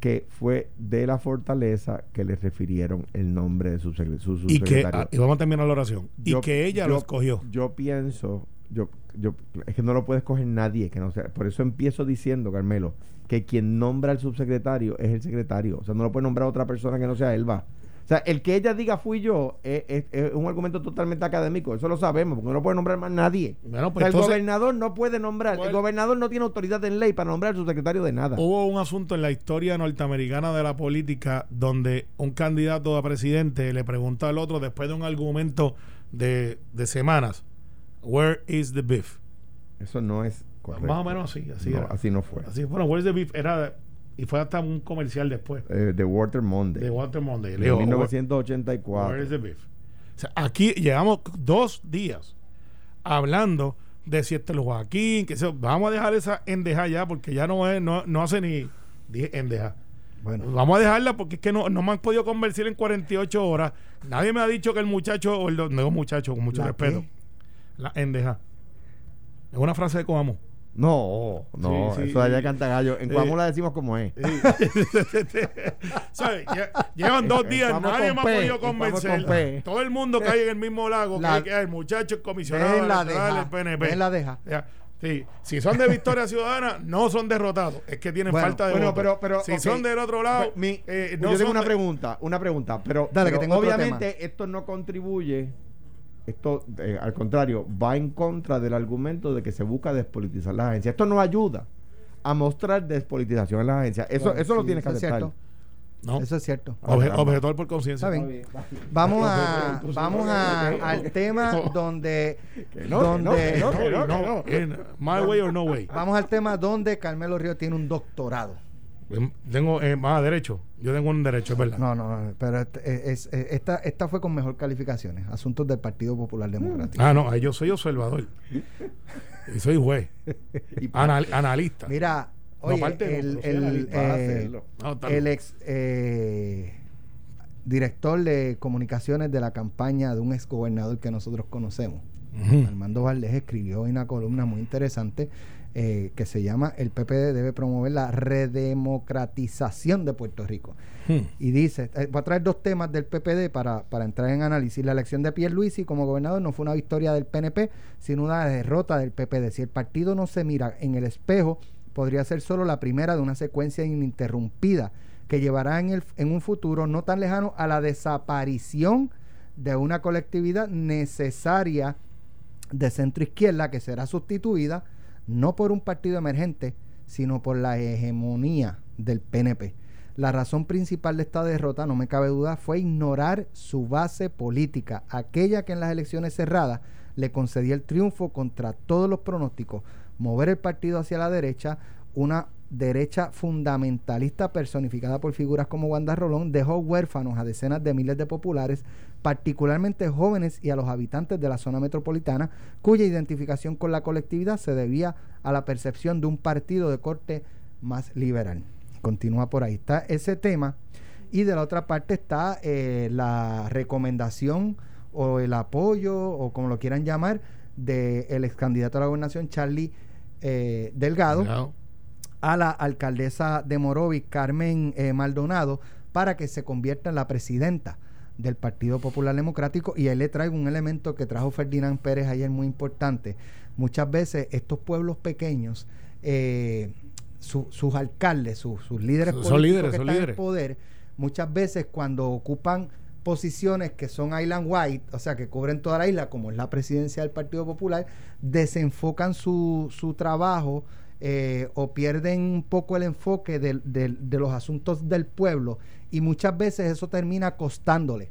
[0.00, 4.18] que fue de la fortaleza que le refirieron el nombre de su, su Y que,
[4.18, 5.00] subsecretario.
[5.00, 6.08] ah, y vamos a terminar la oración.
[6.24, 7.42] Yo- y que ella yo- lo escogió.
[7.50, 8.88] Yo pienso, yo,
[9.20, 9.34] yo,
[9.66, 11.24] es que no lo puede escoger nadie, que no sea.
[11.28, 12.94] Por eso empiezo diciendo, Carmelo,
[13.26, 15.78] que quien nombra al subsecretario es el secretario.
[15.78, 17.64] O sea, no lo puede nombrar otra persona que no sea Elba.
[18.04, 21.74] O sea, el que ella diga fui yo es, es- es un argumento totalmente académico.
[21.74, 23.56] Eso lo sabemos, porque no lo puede nombrar más nadie.
[23.62, 26.82] Bueno, O pues sea, el entonces- gobernador no puede nombrar, el gobernador no tiene autoridad
[26.86, 28.36] en ley para nombrar al subsecretario de nada.
[28.40, 33.74] Hubo un asunto en la historia norteamericana de la política donde un candidato a presidente
[33.74, 35.74] le preguntó al otro después de un argumento
[36.10, 37.44] de, de semanas,
[38.08, 39.18] Where is the beef?
[39.80, 40.86] Eso no es correcto.
[40.86, 41.86] Más o menos así, así No, era.
[41.88, 42.42] así no fue.
[42.46, 43.76] Así, bueno, Where's the beef era
[44.16, 46.82] y fue hasta un comercial después Eh, de Water Monday.
[46.82, 47.52] de Walter Monday.
[47.52, 49.08] De dijo, 1984.
[49.10, 49.58] Where is the beef?
[50.16, 52.34] O sea, aquí llevamos dos días
[53.04, 57.34] hablando de si este es Joaquín, que se- vamos a dejar esa endeja ya porque
[57.34, 58.68] ya no es, no, no hace ni
[59.12, 59.76] endeja.
[60.22, 63.46] Bueno, Vamos a dejarla porque es que no, no me han podido convencer en 48
[63.46, 63.72] horas.
[64.08, 67.02] Nadie me ha dicho que el muchacho, o el no muchacho, con mucho ¿La respeto,
[67.02, 67.08] qué?
[67.78, 68.38] La endeja.
[69.50, 70.38] Es una frase de Coamo.
[70.74, 72.98] No, no, Sí, sí, eso de allá de Cantagallo.
[73.00, 74.12] En eh, Coamo la decimos como es.
[76.94, 79.62] Llevan dos Eh, días, nadie me ha podido convencer.
[79.64, 81.20] Todo el mundo cae en el mismo lago.
[81.20, 83.96] La- que, que el muchacho es comisionado Dejen la deja, del PNP.
[83.96, 84.38] la deja.
[84.46, 84.66] Ya,
[85.00, 85.24] sí.
[85.42, 87.80] Si son de Victoria Ciudadana, no son derrotados.
[87.86, 89.58] Es que tienen Bueno, falta de Bueno, pero, pero si ok.
[89.58, 93.32] son del otro lado, mi- eh, yo tengo una de- pregunta, una pregunta, pero, Dale,
[93.32, 95.52] que tengo obviamente esto no contribuye,
[96.28, 100.68] esto eh, al contrario, va en contra del argumento de que se busca despolitizar las
[100.70, 100.92] agencias.
[100.92, 101.66] Esto no ayuda
[102.22, 104.06] a mostrar despolitización en las agencias.
[104.10, 105.20] Eso, Bueno, eso lo sí, tienes que eso es aceptar.
[105.20, 105.34] cierto.
[106.00, 106.20] No.
[106.20, 106.76] Eso es cierto.
[106.82, 108.06] Obje- objetor por conciencia.
[108.08, 108.42] Está bien.
[108.92, 112.38] Vamos a, vamos a, al tema donde,
[112.72, 114.44] Que no, donde no, que no, que No, no.
[114.46, 115.86] en My way or no way.
[115.86, 118.54] vamos al tema donde Carmelo Río tiene un doctorado.
[119.10, 120.60] Em, Tengo eh, más derecho.
[120.82, 121.78] Yo tengo un derecho, es verdad.
[121.78, 125.26] No, no, no, pero este- es- es- esta, esta fue con mejor calificaciones.
[125.28, 127.02] Asuntos del Partido Popular Democrático.
[127.02, 128.26] Ah, no, yo soy observador.
[129.54, 130.08] y soy juez.
[130.92, 131.88] Anal- analista.
[131.88, 132.28] Mira,
[132.62, 134.50] No, oye, el, el, eh,
[135.08, 136.74] el ex eh,
[137.64, 142.02] director de comunicaciones de la campaña de un ex gobernador que nosotros conocemos.
[142.68, 145.28] Armando Valdés, escribió una columna muy interesante
[145.74, 150.74] eh, que se llama El PPD debe promover la redemocratización de Puerto Rico.
[151.06, 151.20] Hmm.
[151.38, 154.84] Y dice, eh, voy a traer dos temas del PPD para, para entrar en análisis.
[154.84, 158.98] La elección de Pierluisi como gobernador no fue una victoria del PNP, sino una derrota
[158.98, 159.50] del PPD.
[159.50, 161.60] Si el partido no se mira en el espejo,
[161.92, 164.92] podría ser solo la primera de una secuencia ininterrumpida
[165.28, 169.10] que llevará en, el, en un futuro no tan lejano a la desaparición
[169.56, 171.96] de una colectividad necesaria
[172.72, 174.84] de centro izquierda que será sustituida
[175.28, 176.74] no por un partido emergente,
[177.06, 179.74] sino por la hegemonía del PNP.
[180.16, 185.04] La razón principal de esta derrota, no me cabe duda, fue ignorar su base política,
[185.08, 186.80] aquella que en las elecciones cerradas
[187.14, 189.84] le concedía el triunfo contra todos los pronósticos,
[190.18, 191.78] mover el partido hacia la derecha,
[192.14, 198.16] una derecha fundamentalista personificada por figuras como Wanda Rolón, dejó huérfanos a decenas de miles
[198.16, 198.84] de populares,
[199.22, 202.50] particularmente jóvenes y a los habitantes de la zona metropolitana,
[202.82, 207.44] cuya identificación con la colectividad se debía a la percepción de un partido de corte
[207.80, 208.62] más liberal.
[209.02, 209.74] Continúa por ahí.
[209.74, 210.76] Está ese tema.
[211.30, 214.76] Y de la otra parte está eh, la recomendación
[215.12, 217.40] o el apoyo, o como lo quieran llamar,
[217.76, 219.92] del ex candidato a la gobernación, Charlie
[220.40, 221.72] eh, Delgado, Delgado.
[222.40, 225.80] a la alcaldesa de Morovis, Carmen eh, Maldonado,
[226.12, 227.98] para que se convierta en la presidenta
[228.38, 229.92] del Partido Popular Democrático.
[229.96, 233.36] Y ahí le traigo un elemento que trajo Ferdinand Pérez ayer muy importante.
[233.76, 235.86] Muchas veces estos pueblos pequeños,
[236.22, 236.92] eh,
[237.40, 240.76] su- sus alcaldes, su- sus líderes Son políticos líderes, que son están en poder,
[241.16, 242.88] muchas veces cuando ocupan
[243.22, 246.70] posiciones que son island white, o sea, que cubren toda la isla, como es la
[246.70, 248.06] presidencia del Partido Popular,
[248.40, 250.84] desenfocan su, su trabajo
[251.20, 255.78] eh, o pierden un poco el enfoque del- del- de los asuntos del pueblo
[256.10, 258.30] y muchas veces eso termina costándole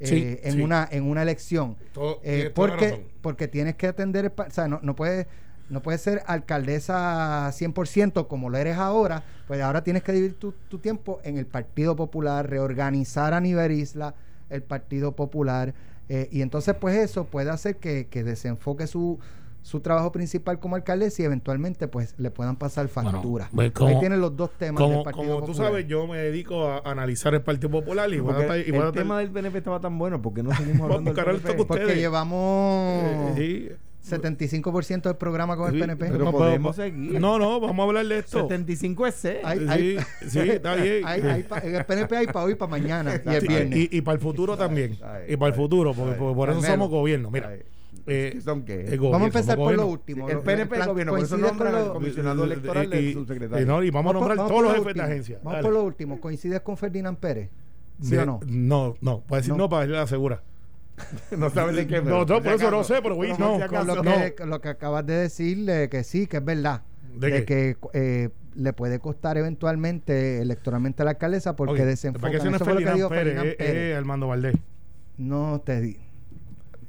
[0.00, 0.60] eh, Sí, en, sí.
[0.62, 1.76] Una, en una elección.
[1.92, 5.26] Todo- Eh, porque, porque tienes que atender, el o sea, no, no puedes
[5.68, 10.52] no puedes ser alcaldesa 100% como lo eres ahora, pues ahora tienes que dividir tu,
[10.68, 14.14] tu tiempo en el Partido Popular, reorganizar a nivel isla
[14.50, 15.72] el Partido Popular,
[16.08, 19.18] eh, y entonces pues eso puede hacer que, que desenfoque su,
[19.62, 23.48] su trabajo principal como alcaldesa y eventualmente pues le puedan pasar Bueno, factura.
[23.54, 25.70] pues, Ahí tienen los dos temas del Como, Partido como tú Popular.
[25.70, 28.70] sabes, yo me dedico a analizar el Partido Popular y voy a Porque estar- y
[28.72, 31.64] voy a el tema del PNP estaba tan bueno, porque no seguimos hablando del PNP?
[31.64, 33.68] Porque llevamos Eh, sí.
[34.16, 36.08] 75% del programa con el PNP.
[36.10, 37.20] pero no podemos seguir.
[37.20, 38.40] No, no, vamos a hablar de esto.
[38.42, 39.40] 75 es C.
[39.44, 39.98] Hay- Sí, hay-
[40.28, 41.02] sí, está bien.
[41.06, 43.46] hay- hay pa- en el PNP hay para hoy y para mañana y el Sí,
[43.46, 43.88] viernes.
[43.92, 44.98] Y, para el futuro también.
[45.28, 47.30] y para el futuro, porque, por eso somos gobierno.
[47.30, 47.52] Mira,
[48.06, 48.74] eh, ¿qué son qué?
[48.74, 50.28] el El gobierno, Vamos a empezar por lo último.
[50.28, 53.64] El PNP plan- gobierno, por eso nombran al comisionado electoral Y- subsecretario.
[53.64, 55.36] y no, y vamos a por- nombrar vamos todos por los lo jefes de agencia.
[55.38, 55.62] Vamos Dale.
[55.64, 56.20] por lo último.
[56.20, 57.50] ¿Coincides con Ferdinand Pérez?
[58.00, 58.40] ¿Sí De- o no?
[58.46, 59.20] No, no.
[59.20, 59.68] Para decir no, No.
[59.68, 60.42] para decirle la segura.
[61.36, 61.96] no sabes de qué.
[61.98, 64.02] No, pero no, por por eso no sé, pero güey, no, por Con lo, no.
[64.02, 66.82] que, lo que acabas de decirle que sí, que es verdad.
[67.14, 67.44] ¿De De, qué?
[67.44, 72.20] que eh, le puede costar eventualmente electoralmente a la alcaldesa porque Ok, desenfocan.
[72.20, 74.54] para que ese no es Eso fue lo que Ferdinand dijo Pérez, Armando Valdés.
[75.18, 75.98] No te di.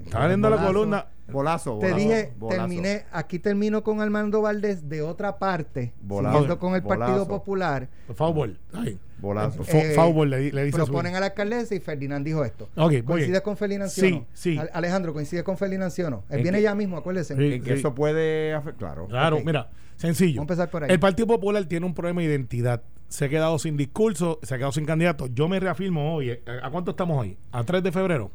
[0.06, 1.08] Estaba leyendo la columna.
[1.32, 2.60] Bolazo, Te dije, bolazo.
[2.62, 7.28] terminé, aquí termino con Armando Valdés de otra parte, Bolazo, siguiendo con el Partido.
[7.28, 7.88] Popular.
[8.08, 8.52] Por favor.
[8.74, 9.00] Ay.
[9.20, 9.64] Bolazo.
[9.70, 9.96] Eh,
[10.28, 12.66] le, le dice proponen a la alcaldesa y Ferdinand dijo esto.
[12.76, 14.64] Ok, muy ¿Coincides con Ferdinand sí, Sí, no?
[14.74, 16.24] Alejandro, ¿coincides con Ferdinand sí o no?
[16.30, 17.36] Él ¿En viene ya mismo, acuérdense.
[17.38, 17.54] Sí.
[17.54, 18.80] En que eso puede afectar.
[18.96, 19.08] Claro.
[19.08, 20.42] Claro, mira, sencillo.
[20.42, 20.92] Vamos a empezar por ahí.
[20.92, 22.84] El Partido Popular tiene un problema de identidad.
[23.08, 25.28] Se ha quedado sin discurso, se ha quedado sin candidato.
[25.28, 26.32] Yo me reafirmo hoy.
[26.32, 27.38] eh, ¿A cuánto estamos hoy?
[27.52, 28.32] ¿A 3 de febrero?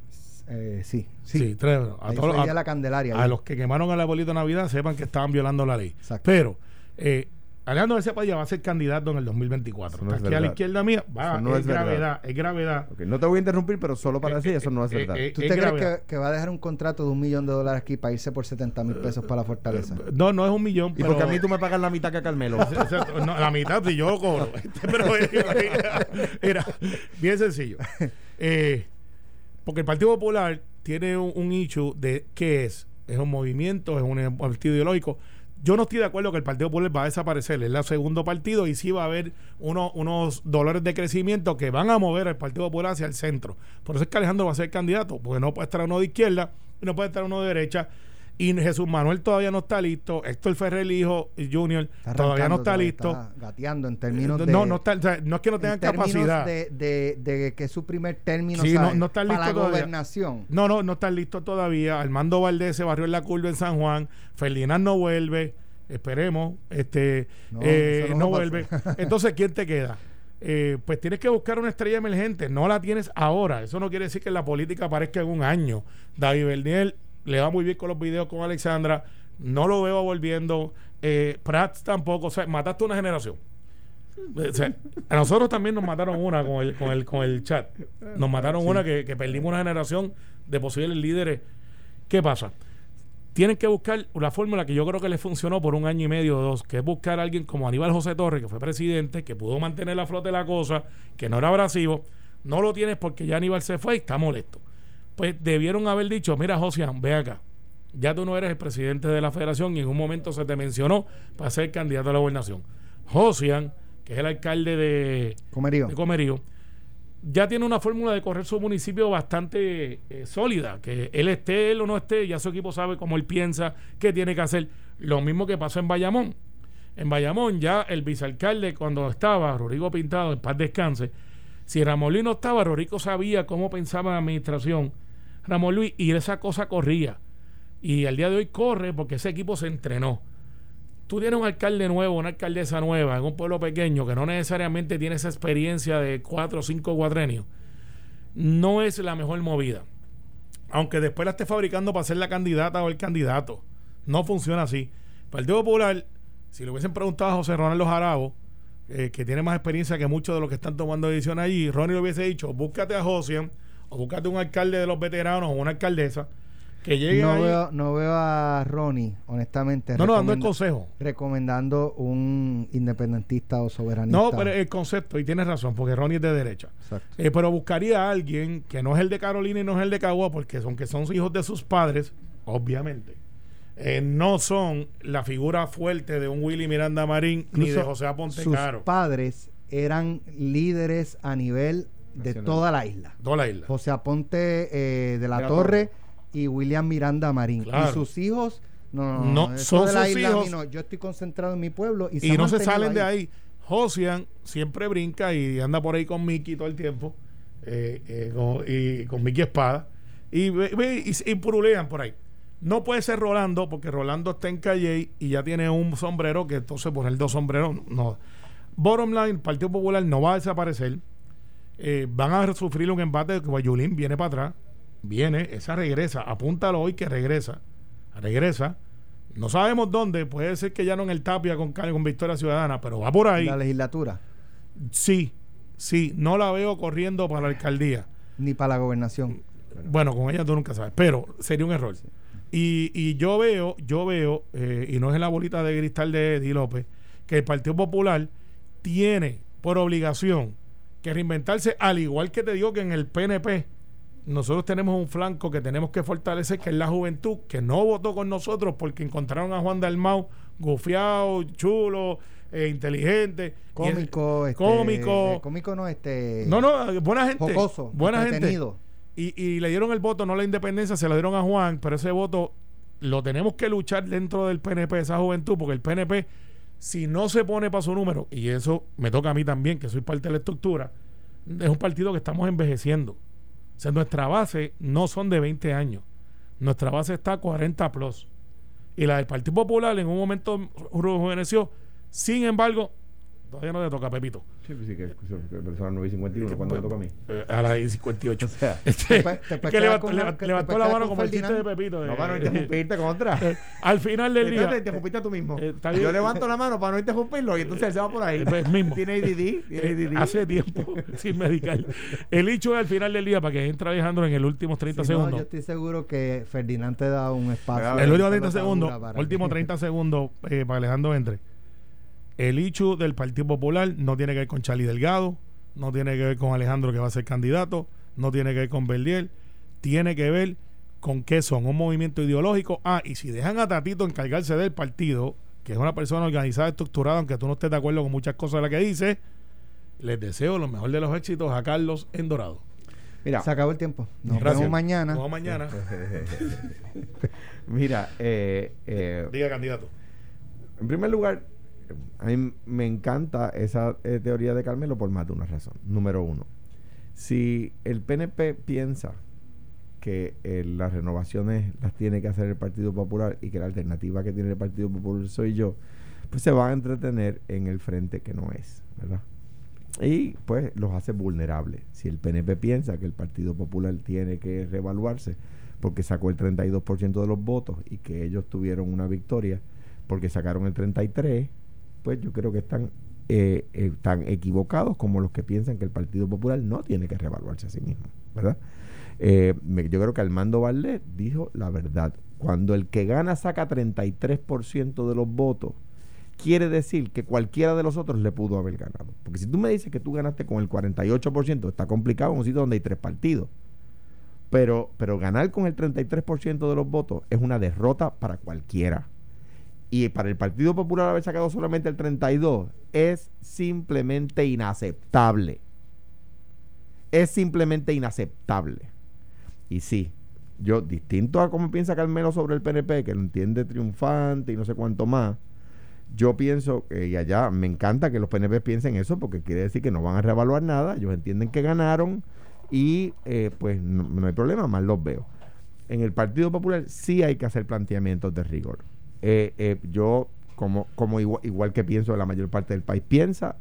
[0.50, 1.38] Eh, sí, sí.
[1.38, 1.98] Sí, 3 de febrero.
[2.00, 3.20] A, Ahí todos- a- la Candelaria.
[3.22, 5.94] a los que quemaron el arbolito de Navidad sepan que estaban violando la ley.
[5.98, 6.22] Exacto.
[6.24, 6.56] Pero
[6.96, 7.28] eh,
[7.66, 9.98] Alejandro García Padilla va a ser candidato en el 2024.
[9.98, 11.82] Eso no es Aquí a la izquierda mía va, no es, es verdad.
[11.84, 12.86] gravedad, es gravedad.
[13.00, 14.96] No te voy a interrumpir, pero solo para Eh, decir eh, eso no es eh,
[14.96, 15.16] verdad.
[15.18, 17.44] eh, ¿Tú es te crees que, que va a dejar un contrato de un millón
[17.44, 19.94] de dólares aquí para irse por 70 mil pesos para la fortaleza?
[20.14, 21.08] No, no es un millón, y pero...
[21.08, 22.56] porque a mí tú me pagas la mitad que a Carmelo.
[23.26, 24.50] No, la mitad si yo cobro.
[24.90, 25.04] Pero
[26.40, 26.64] era
[27.20, 27.76] bien sencillo.
[28.40, 28.86] Eh,
[29.68, 32.86] porque el Partido Popular tiene un, un issue de qué es.
[33.06, 35.18] Es un movimiento, es un partido ideológico.
[35.62, 37.62] Yo no estoy de acuerdo que el Partido Popular va a desaparecer.
[37.62, 41.70] Es el segundo partido y sí va a haber uno- unos dolores de crecimiento que
[41.70, 43.58] van a mover al Partido Popular hacia el centro.
[43.84, 46.06] Por eso es que Alejandro va a ser candidato, porque no puede estar uno de
[46.06, 46.50] izquierda
[46.80, 47.90] y no puede estar uno de derecha.
[48.40, 50.24] Y Jesús Manuel todavía no está listo.
[50.24, 53.10] Héctor Ferrer, hijo Junior, Está todavía no está listo.
[53.10, 54.52] Está gateando en términos Eh, de.
[54.52, 56.46] no, no, está, o sea, no es que no en tengan capacidad.
[56.46, 59.70] De, de, de que su primer término Sí, no- no está para listo la todavía.
[59.80, 60.46] gobernación.
[60.48, 62.00] No, no, no están listos todavía.
[62.00, 64.08] Armando Valdés se barrió en la curva en San Juan.
[64.36, 65.54] Ferdinand no vuelve.
[65.88, 66.54] Esperemos.
[66.70, 68.66] Este, No, eh, no, vuelve.
[68.98, 69.98] Entonces, ¿quién te queda?
[70.40, 72.48] Eh, pues tienes que buscar una estrella emergente.
[72.48, 73.64] No la tienes ahora.
[73.64, 75.82] Eso no quiere decir que la política aparezca en un año.
[76.16, 76.94] David Berniel
[77.28, 79.04] le va muy bien con los videos con Alexandra.
[79.38, 80.72] No lo veo volviendo.
[81.02, 82.28] Eh, Prats tampoco.
[82.28, 83.36] O sea, mataste una generación.
[84.34, 84.74] O sea,
[85.08, 87.68] a nosotros también nos mataron una con el, con el, con el chat.
[88.16, 90.12] Nos mataron una que, que perdimos una generación
[90.46, 91.40] de posibles líderes.
[92.08, 92.52] ¿Qué pasa?
[93.34, 96.08] Tienen que buscar la fórmula que yo creo que les funcionó por un año y
[96.08, 99.22] medio o dos, que es buscar a alguien como Aníbal José Torres, que fue presidente,
[99.22, 100.84] que pudo mantener la flota de la cosa,
[101.16, 102.04] que no era abrasivo.
[102.42, 104.60] No lo tienes porque ya Aníbal se fue y está molesto.
[105.18, 107.40] Pues debieron haber dicho, mira Josian, ve acá.
[107.92, 110.54] Ya tú no eres el presidente de la federación y en un momento se te
[110.54, 112.62] mencionó para ser candidato a la gobernación.
[113.06, 113.72] Josian,
[114.04, 115.88] que es el alcalde de, Comerío.
[115.88, 116.40] de Comerío,
[117.20, 121.80] ya tiene una fórmula de correr su municipio bastante eh, sólida, que él esté, él
[121.80, 124.68] o no esté, ya su equipo sabe cómo él piensa, qué tiene que hacer.
[125.00, 126.36] Lo mismo que pasó en Bayamón.
[126.94, 131.10] En Bayamón ya el vicealcalde cuando estaba, Rodrigo Pintado, en paz descanse,
[131.64, 134.92] si Ramón Luis no estaba, Rodrigo sabía cómo pensaba la administración,
[135.48, 137.18] Ramón Luis, y esa cosa corría.
[137.80, 140.22] Y al día de hoy corre porque ese equipo se entrenó
[141.08, 144.98] tú tienes un alcalde nuevo, una alcaldesa nueva en un pueblo pequeño que no necesariamente
[144.98, 147.46] tiene esa experiencia de cuatro o cinco cuatrenios,
[148.34, 149.84] no es la mejor movida.
[150.70, 153.64] aunque después la esté fabricando para ser la candidata o el candidato.
[154.04, 154.90] No funciona así.
[155.30, 156.04] Partido Popular,
[156.50, 158.34] si le hubiesen preguntado a José Ronaldo Jarabo,
[158.90, 161.94] eh, que tiene más experiencia que muchos de los que están tomando decisiones allí, Ronnie
[161.94, 163.50] le hubiese dicho, búscate a Josian
[163.90, 166.28] o búscate un alcalde de los veteranos o una alcaldesa
[166.82, 167.42] que llegue no ahí.
[167.42, 169.96] veo, no veo a Ronnie, honestamente.
[169.98, 170.86] No, no, dando el consejo.
[171.00, 174.16] Recomendando un independentista o soberanista.
[174.16, 176.68] No, pero el concepto, y tienes razón, porque Ronnie es de derecha.
[176.82, 177.06] Exacto.
[177.18, 179.90] Eh, pero buscaría a alguien que no es el de Carolina y no es el
[179.90, 182.12] de Cagua, porque son que son hijos de sus padres,
[182.44, 183.16] obviamente.
[183.76, 188.42] eh, no son la figura fuerte de un Willy Miranda Marín ni de José Aponte
[188.42, 191.86] Sus padres eran líderes a nivel
[192.22, 193.14] de toda la isla.
[193.22, 193.66] Toda la isla.
[193.66, 195.90] José Aponte eh, de la Torre
[196.32, 197.64] y William Miranda Marín.
[197.64, 197.90] Claro.
[197.90, 198.60] Y sus hijos,
[198.92, 200.50] no, no, No, son de la sus isla, hijos.
[200.50, 203.28] no, yo estoy concentrado en mi pueblo y, no se salen de ahí.
[203.64, 207.14] Josian siempre brinca y anda por ahí con Mickey todo el tiempo.
[207.62, 209.88] eh, eh, con, y con Mickey Espada.
[210.30, 212.14] Y, y, y purulean por ahí.
[212.60, 216.56] No puede ser Rolando, porque Rolando está en Calle y ya tiene un sombrero que
[216.56, 217.76] entonces poner dos sombreros.
[217.88, 218.18] No.
[218.76, 220.98] Bottom line, el Partido Popular no va a desaparecer.
[221.78, 224.54] Eh, van a sufrir un embate de que Guayulín viene para atrás.
[225.02, 226.22] Viene, esa regresa.
[226.22, 227.60] Apúntalo hoy que regresa.
[228.20, 228.78] Regresa.
[229.34, 230.26] No sabemos dónde.
[230.26, 233.28] Puede ser que ya no en el Tapia con, con Victoria Ciudadana, pero va por
[233.28, 233.46] ahí.
[233.46, 234.20] La legislatura,
[234.90, 235.32] Sí,
[235.76, 236.12] sí.
[236.16, 238.06] No la veo corriendo para la alcaldía.
[238.38, 239.42] ni para la gobernación.
[239.84, 241.94] Bueno, con ella tú nunca sabes, pero sería un error.
[242.50, 246.10] Y, y yo veo, yo veo, eh, y no es en la bolita de cristal
[246.10, 246.86] de Eddie López,
[247.26, 248.28] que el Partido Popular
[248.82, 250.54] tiene por obligación
[251.02, 253.66] que reinventarse, al igual que te digo que en el PNP,
[254.26, 258.14] nosotros tenemos un flanco que tenemos que fortalecer, que es la juventud, que no votó
[258.14, 260.28] con nosotros porque encontraron a Juan Dalmau
[260.58, 262.18] gufiado, chulo,
[262.52, 263.54] eh, inteligente.
[263.78, 265.10] y es- Cómico, este, cómico.
[265.34, 266.44] eh, cómico no, este.
[266.48, 267.54] No, no, buena gente.
[267.54, 268.58] Jocoso, buena gente.
[269.16, 271.96] Y, y le dieron el voto, no la independencia, se lo dieron a Juan, pero
[271.96, 272.52] ese voto
[273.00, 276.26] lo tenemos que luchar dentro del PNP, esa juventud, porque el PNP,
[276.78, 279.88] si no se pone para su número, y eso me toca a mí también, que
[279.88, 280.92] soy parte de la estructura,
[281.46, 283.12] es un partido que estamos envejeciendo.
[283.12, 286.02] O sea, nuestra base no son de 20 años.
[286.58, 288.26] Nuestra base está a 40 plus.
[288.96, 291.70] Y la del Partido Popular en un momento rejuveneció.
[292.10, 292.92] Sin embargo,
[293.50, 294.42] todavía no le toca a Pepito.
[294.66, 296.98] Sí, pues sí, que, que, que son las 9 y 51 cuando me toca a
[296.98, 297.06] mí.
[297.28, 298.46] Eh, a las 58.
[298.46, 301.22] O sea, Este, Te te que levantó, con- levantó- que te levantó la mano como
[301.22, 301.64] el chiste de.
[301.64, 302.04] Pepito.
[302.04, 303.38] no eh, para no interrumpirte contra.
[303.42, 304.60] eh, al final del día.
[304.60, 305.56] Entonces, te interrumpiste tú mismo.
[305.60, 305.74] Eh.
[306.00, 308.40] Yo levanto la mano para no interrumpirlo y entonces él se va por ahí.
[308.40, 308.94] Eh, pues, mismo.
[308.94, 309.34] Tiene ADD.
[309.34, 310.16] Tiene eh, ADD.
[310.16, 311.86] hace tiempo sin medical.
[312.30, 315.04] El hecho es al final del día para que entre Alejandro en el último 30
[315.04, 315.38] Si no, segundos.
[315.40, 317.98] yo estoy seguro que Ferdinand te da un espacio.
[317.98, 321.38] El último 30 pelota segundos, último que- 30 segundos eh, para que Alejandro entre.
[322.38, 325.36] El hecho del Partido Popular no tiene que ver con Charlie Delgado,
[325.74, 328.68] no tiene que ver con Alejandro que va a ser candidato, no tiene que ver
[328.68, 329.30] con Verdiel,
[329.80, 330.56] tiene que ver
[331.00, 332.80] con qué son, un movimiento ideológico.
[332.84, 335.34] Ah, y si dejan a Tatito encargarse del partido,
[335.64, 338.58] que es una persona organizada, estructurada, aunque tú no estés de acuerdo con muchas cosas
[338.58, 339.18] de las que dice,
[339.98, 342.62] les deseo lo mejor de los éxitos a Carlos en Dorado.
[343.24, 344.06] Mira, Se acabó el tiempo.
[344.22, 344.60] Nos Gracias.
[344.60, 345.14] vemos mañana.
[345.14, 345.68] Nos vemos mañana.
[347.66, 349.88] mira, eh, eh, Diga, candidato.
[350.80, 351.42] en primer lugar,
[352.18, 355.74] a mí me encanta esa eh, teoría de Carmelo por más de una razón.
[355.86, 356.46] Número uno,
[357.14, 359.14] si el PNP piensa
[360.00, 364.22] que eh, las renovaciones las tiene que hacer el Partido Popular y que la alternativa
[364.22, 365.76] que tiene el Partido Popular soy yo,
[366.30, 369.20] pues se va a entretener en el frente que no es, ¿verdad?
[370.00, 371.82] Y pues los hace vulnerables.
[371.92, 375.36] Si el PNP piensa que el Partido Popular tiene que reevaluarse
[375.80, 379.60] porque sacó el 32% de los votos y que ellos tuvieron una victoria
[380.06, 381.48] porque sacaron el 33%,
[382.08, 382.90] pues yo creo que están,
[383.28, 387.66] eh, tan equivocados como los que piensan que el Partido Popular no tiene que reevaluarse
[387.66, 388.56] a sí mismo, ¿verdad?
[389.18, 389.52] Eh,
[389.90, 392.14] yo creo que Armando Valdés dijo la verdad.
[392.38, 395.74] Cuando el que gana saca 33% de los votos,
[396.42, 399.12] quiere decir que cualquiera de los otros le pudo haber ganado.
[399.22, 402.44] Porque si tú me dices que tú ganaste con el 48%, está complicado en un
[402.46, 403.50] sitio donde hay tres partidos.
[404.48, 409.08] Pero, pero ganar con el 33% de los votos es una derrota para cualquiera.
[409.90, 415.60] Y para el Partido Popular haber sacado solamente el 32% es simplemente inaceptable.
[417.10, 418.90] Es simplemente inaceptable.
[419.70, 420.12] Y sí,
[420.58, 424.64] yo, distinto a cómo piensa Carmelo sobre el PNP, que lo entiende triunfante y no
[424.64, 425.36] sé cuánto más,
[426.14, 429.82] yo pienso, que y allá me encanta que los PNP piensen eso porque quiere decir
[429.82, 432.24] que no van a reevaluar nada, ellos entienden que ganaron
[432.70, 435.26] y eh, pues no, no hay problema, más los veo.
[435.88, 438.80] En el Partido Popular sí hay que hacer planteamientos de rigor.
[439.22, 443.56] Eh, eh, yo, como, como igual, igual que pienso la mayor parte del país, piensa,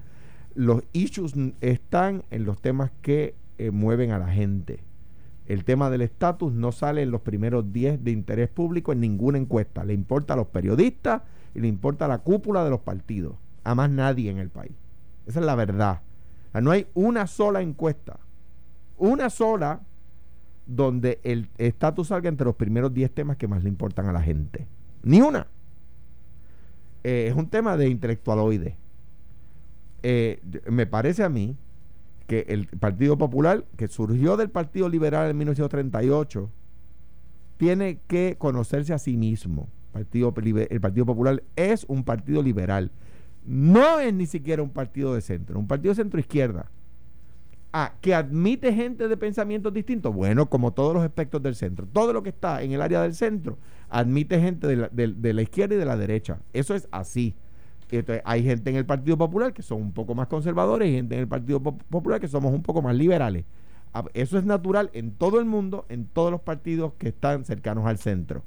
[0.55, 4.79] los issues están en los temas que eh, mueven a la gente.
[5.45, 9.37] el tema del estatus no sale en los primeros 10 de interés público en ninguna
[9.37, 9.85] encuesta.
[9.85, 11.21] Le importa a los periodistas
[11.55, 13.35] y le importa a la cúpula de los partidos.
[13.63, 14.73] A más nadie en el país.
[15.25, 16.01] Esa es la verdad.
[16.61, 18.19] No hay una sola encuesta,
[18.97, 19.81] una sola,
[20.65, 24.21] donde el estatus salga entre los primeros 10 temas que más le importan a la
[24.21, 24.67] gente.
[25.03, 25.47] Ni una.
[27.03, 28.77] Eh, es un tema de intelectualoide.
[30.03, 31.57] Eh, me parece a mí
[32.27, 36.49] que el Partido Popular, que surgió del Partido Liberal en 1938,
[37.57, 39.69] tiene que conocerse a sí mismo.
[39.91, 40.33] Partido,
[40.69, 42.91] el Partido Popular es un partido liberal.
[43.45, 46.69] No es ni siquiera un partido de centro, un partido centro izquierda.
[47.73, 50.13] Ah, que admite gente de pensamientos distintos.
[50.13, 51.85] Bueno, como todos los aspectos del centro.
[51.91, 53.57] Todo lo que está en el área del centro
[53.89, 56.39] admite gente de la, de- la izquierda y de la derecha.
[56.53, 57.35] Eso es así.
[57.91, 61.15] Entonces, hay gente en el Partido Popular que son un poco más conservadores y gente
[61.15, 63.45] en el Partido Pop- Popular que somos un poco más liberales.
[63.93, 67.85] Ah, Eso es natural en todo el mundo, en todos los partidos que están cercanos
[67.85, 68.43] al centro.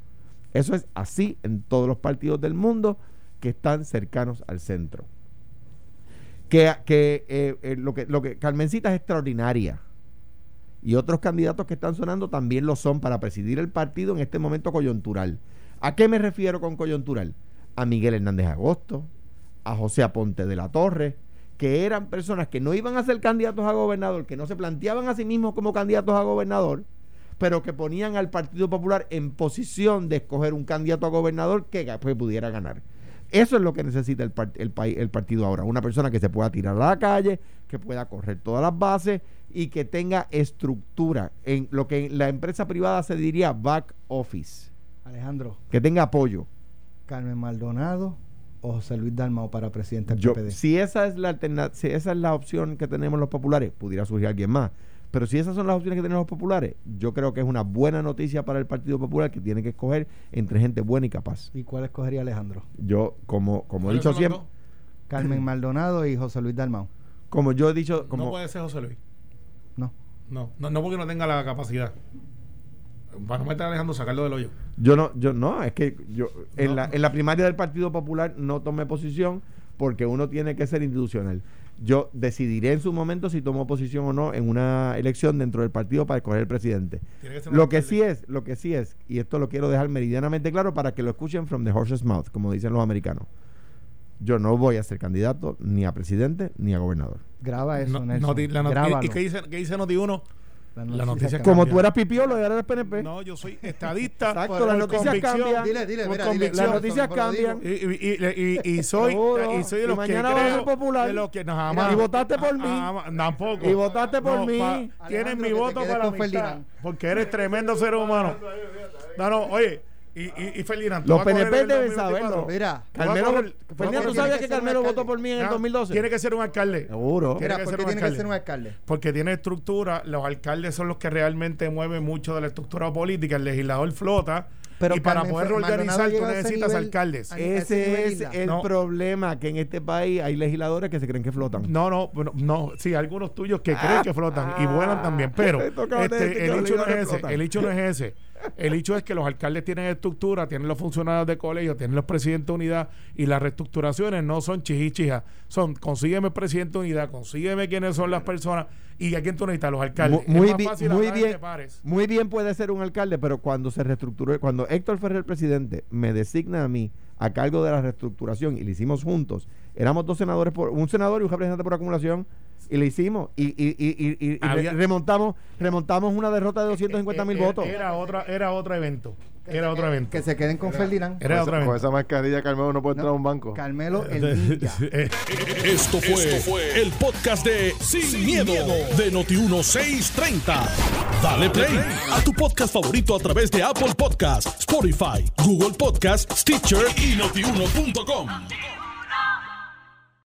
[0.53, 2.99] Eso es así en todos los partidos del mundo
[3.39, 5.05] que están cercanos al centro.
[6.51, 9.81] Que, que, eh, eh, lo que lo que Carmencita es extraordinaria.
[10.83, 14.39] Y otros candidatos que están sonando también lo son para presidir el partido en este
[14.39, 15.39] momento coyuntural.
[15.81, 17.35] ¿A qué me refiero con coyuntural?
[17.77, 19.05] A Miguel Hernández Agosto,
[19.65, 21.17] a José Aponte de la Torre,
[21.57, 25.09] que eran personas que no iban a ser candidatos a gobernador, que no se planteaban
[25.09, 26.85] a sí mismos como candidatos a gobernador,
[27.37, 31.85] pero que ponían al Partido Popular en posición de escoger un candidato a gobernador que
[32.01, 32.83] pues, pudiera ganar.
[33.31, 35.65] Eso es lo que necesita el, el, país- el partido ahora.
[35.65, 39.21] Una persona que se pueda tirar a la calle, que pueda correr todas las bases
[39.53, 44.71] y que tenga estructura en lo que en la empresa privada se diría back office,
[45.05, 46.47] Alejandro, que tenga apoyo.
[47.07, 48.17] Carmen Maldonado
[48.61, 50.51] o José Luis Dalmao para presidente del Yo, PPD.
[50.51, 51.39] si esa es la
[51.73, 54.71] si esa es la opción que tenemos los populares, pudiera surgir alguien más.
[55.11, 57.63] Pero si esas son las opciones que tenemos los populares, yo creo que es una
[57.63, 61.51] buena noticia para el Partido Popular que tiene que escoger entre gente buena y capaz.
[61.53, 62.63] ¿Y cuál escogería Alejandro?
[62.79, 64.47] Yo, como, como he ¿Cuáles dicho siempre, dos?
[65.09, 66.87] Carmen Maldonado y José Luis Dalmao.
[67.29, 68.97] como yo he dicho, como No puede ser José Luis.
[69.77, 69.93] No.
[70.31, 71.93] No, no, no porque no tenga la capacidad.
[73.27, 74.51] Para no meter a Alejandro, sacarlo del hoyo.
[74.77, 76.75] yo no, yo no, es que yo en, No.
[76.77, 79.43] la, en la primaria del Partido Popular no tomé posición
[79.77, 81.43] porque uno tiene que ser institucional.
[81.83, 85.71] Yo decidiré en su momento si tomo posición o no en una elección dentro del
[85.71, 87.01] partido para escoger el presidente.
[87.23, 87.83] Que Lo que alcalde.
[87.83, 91.03] sí es, lo que sí es, y esto lo quiero dejar meridianamente claro para que
[91.03, 93.25] lo escuchen from the horse's mouth, como dicen los americanos.
[94.23, 97.21] Yo no voy a ser candidato ni a presidente ni a gobernador.
[97.41, 98.29] Graba eso, No- Nelson.
[98.31, 99.03] noti- la noti- Grábalo.
[99.03, 100.23] ¿Y qué dice, qué dice Noti1?
[100.77, 101.43] La noticia cambian.
[101.43, 101.73] Como cambia.
[101.75, 103.03] tú eras pipiolo y ahora eres PNP.
[103.03, 104.31] No, yo soy estadista.
[104.31, 105.65] Exacto, las noticias cambian.
[105.65, 106.25] Dile, dile, mira, dile.
[106.25, 106.67] convicción.
[106.67, 107.61] Las noticias cambian.
[107.63, 109.13] Y, y- y- y- y soy,
[109.59, 111.07] y soy de Y los que mañana vas a creo, ser popular.
[111.09, 111.93] de los que no, jamás.
[111.93, 112.63] y votaste por mí.
[112.65, 113.69] Ah, ah, tampoco.
[113.69, 114.59] Y votaste por mí.
[114.59, 118.37] Tienes Alejandro, mi voto para la amistad, porque eres tremendo ser humano.
[119.19, 119.83] No, no, oye,
[120.15, 122.29] y, y, y Ferdinand, ¿tú Los vas a correr PNP en deben 2024?
[122.29, 122.47] saberlo.
[122.49, 125.93] Mira, Carmelo, correr- Ferdinand, ¿tú sabías que Carmelo votó por mí en el Ah, 2012?
[125.93, 126.87] Tiene que ser un alcalde.
[126.89, 127.37] Seguro.
[127.37, 128.17] Tiene mira, que ¿por ser qué un tiene que alcalde.
[128.17, 128.75] ser un alcalde?
[128.85, 133.37] Porque tiene estructura, los alcaldes son los que realmente mueven mucho de la estructura política,
[133.37, 134.49] el legislador flota,
[134.81, 137.33] Pero y para poder organizar tú necesitas nivel- alcaldes.
[137.37, 138.63] ese es el No.
[138.63, 141.65] problema, que en este país hay legisladores que se creen que flotan.
[141.71, 145.61] No, no, bueno, no, sí, algunos tuyos que creen que flotan y vuelan también, pero
[145.63, 148.15] este este, el hecho no es ese, el hecho no es ese.
[148.57, 152.05] El hecho es que los alcaldes tienen estructura, tienen los funcionarios de colegio, tienen los
[152.05, 157.11] presidentes de unidad y las reestructuraciones no son chichichijas, son consígueme el presidente de unidad,
[157.11, 158.67] consígueme quiénes son las personas
[158.99, 160.27] y a quién tú necesitas, los alcaldes.
[160.29, 161.39] Mu- muy es más bi- fácil muy bien.
[161.83, 166.13] Muy bien puede ser un alcalde, pero cuando se reestructuró, cuando Héctor Ferrer, presidente, me
[166.13, 170.53] designa a mí a cargo de la reestructuración y lo hicimos juntos, éramos dos senadores,
[170.53, 172.27] por un senador y un representante por acumulación,
[172.71, 176.63] y lo hicimos, y, y, y, y- y- y Había- re- remontamos, remontamos una derrota
[176.63, 177.67] de 250 mil Eh, eh, votos.
[177.67, 179.15] Era, otra, era otro evento.
[179.47, 180.11] Era otro evento.
[180.13, 181.21] Que se queden con Ferdinand.
[181.21, 181.75] Era otro Con evento.
[181.77, 183.53] esa mascarilla, Carmelo no puede entrar a un banco.
[183.55, 184.73] Carmelo el ninja.
[184.81, 185.09] Eh,
[185.65, 188.53] Esto fue, el podcast de Sin, miedo,
[188.97, 190.69] de Noti1630.
[191.23, 191.81] Dale play
[192.13, 198.29] a tu podcast favorito a través de Apple Podcasts, Spotify, Google Podcasts, Stitcher y notiuno.com.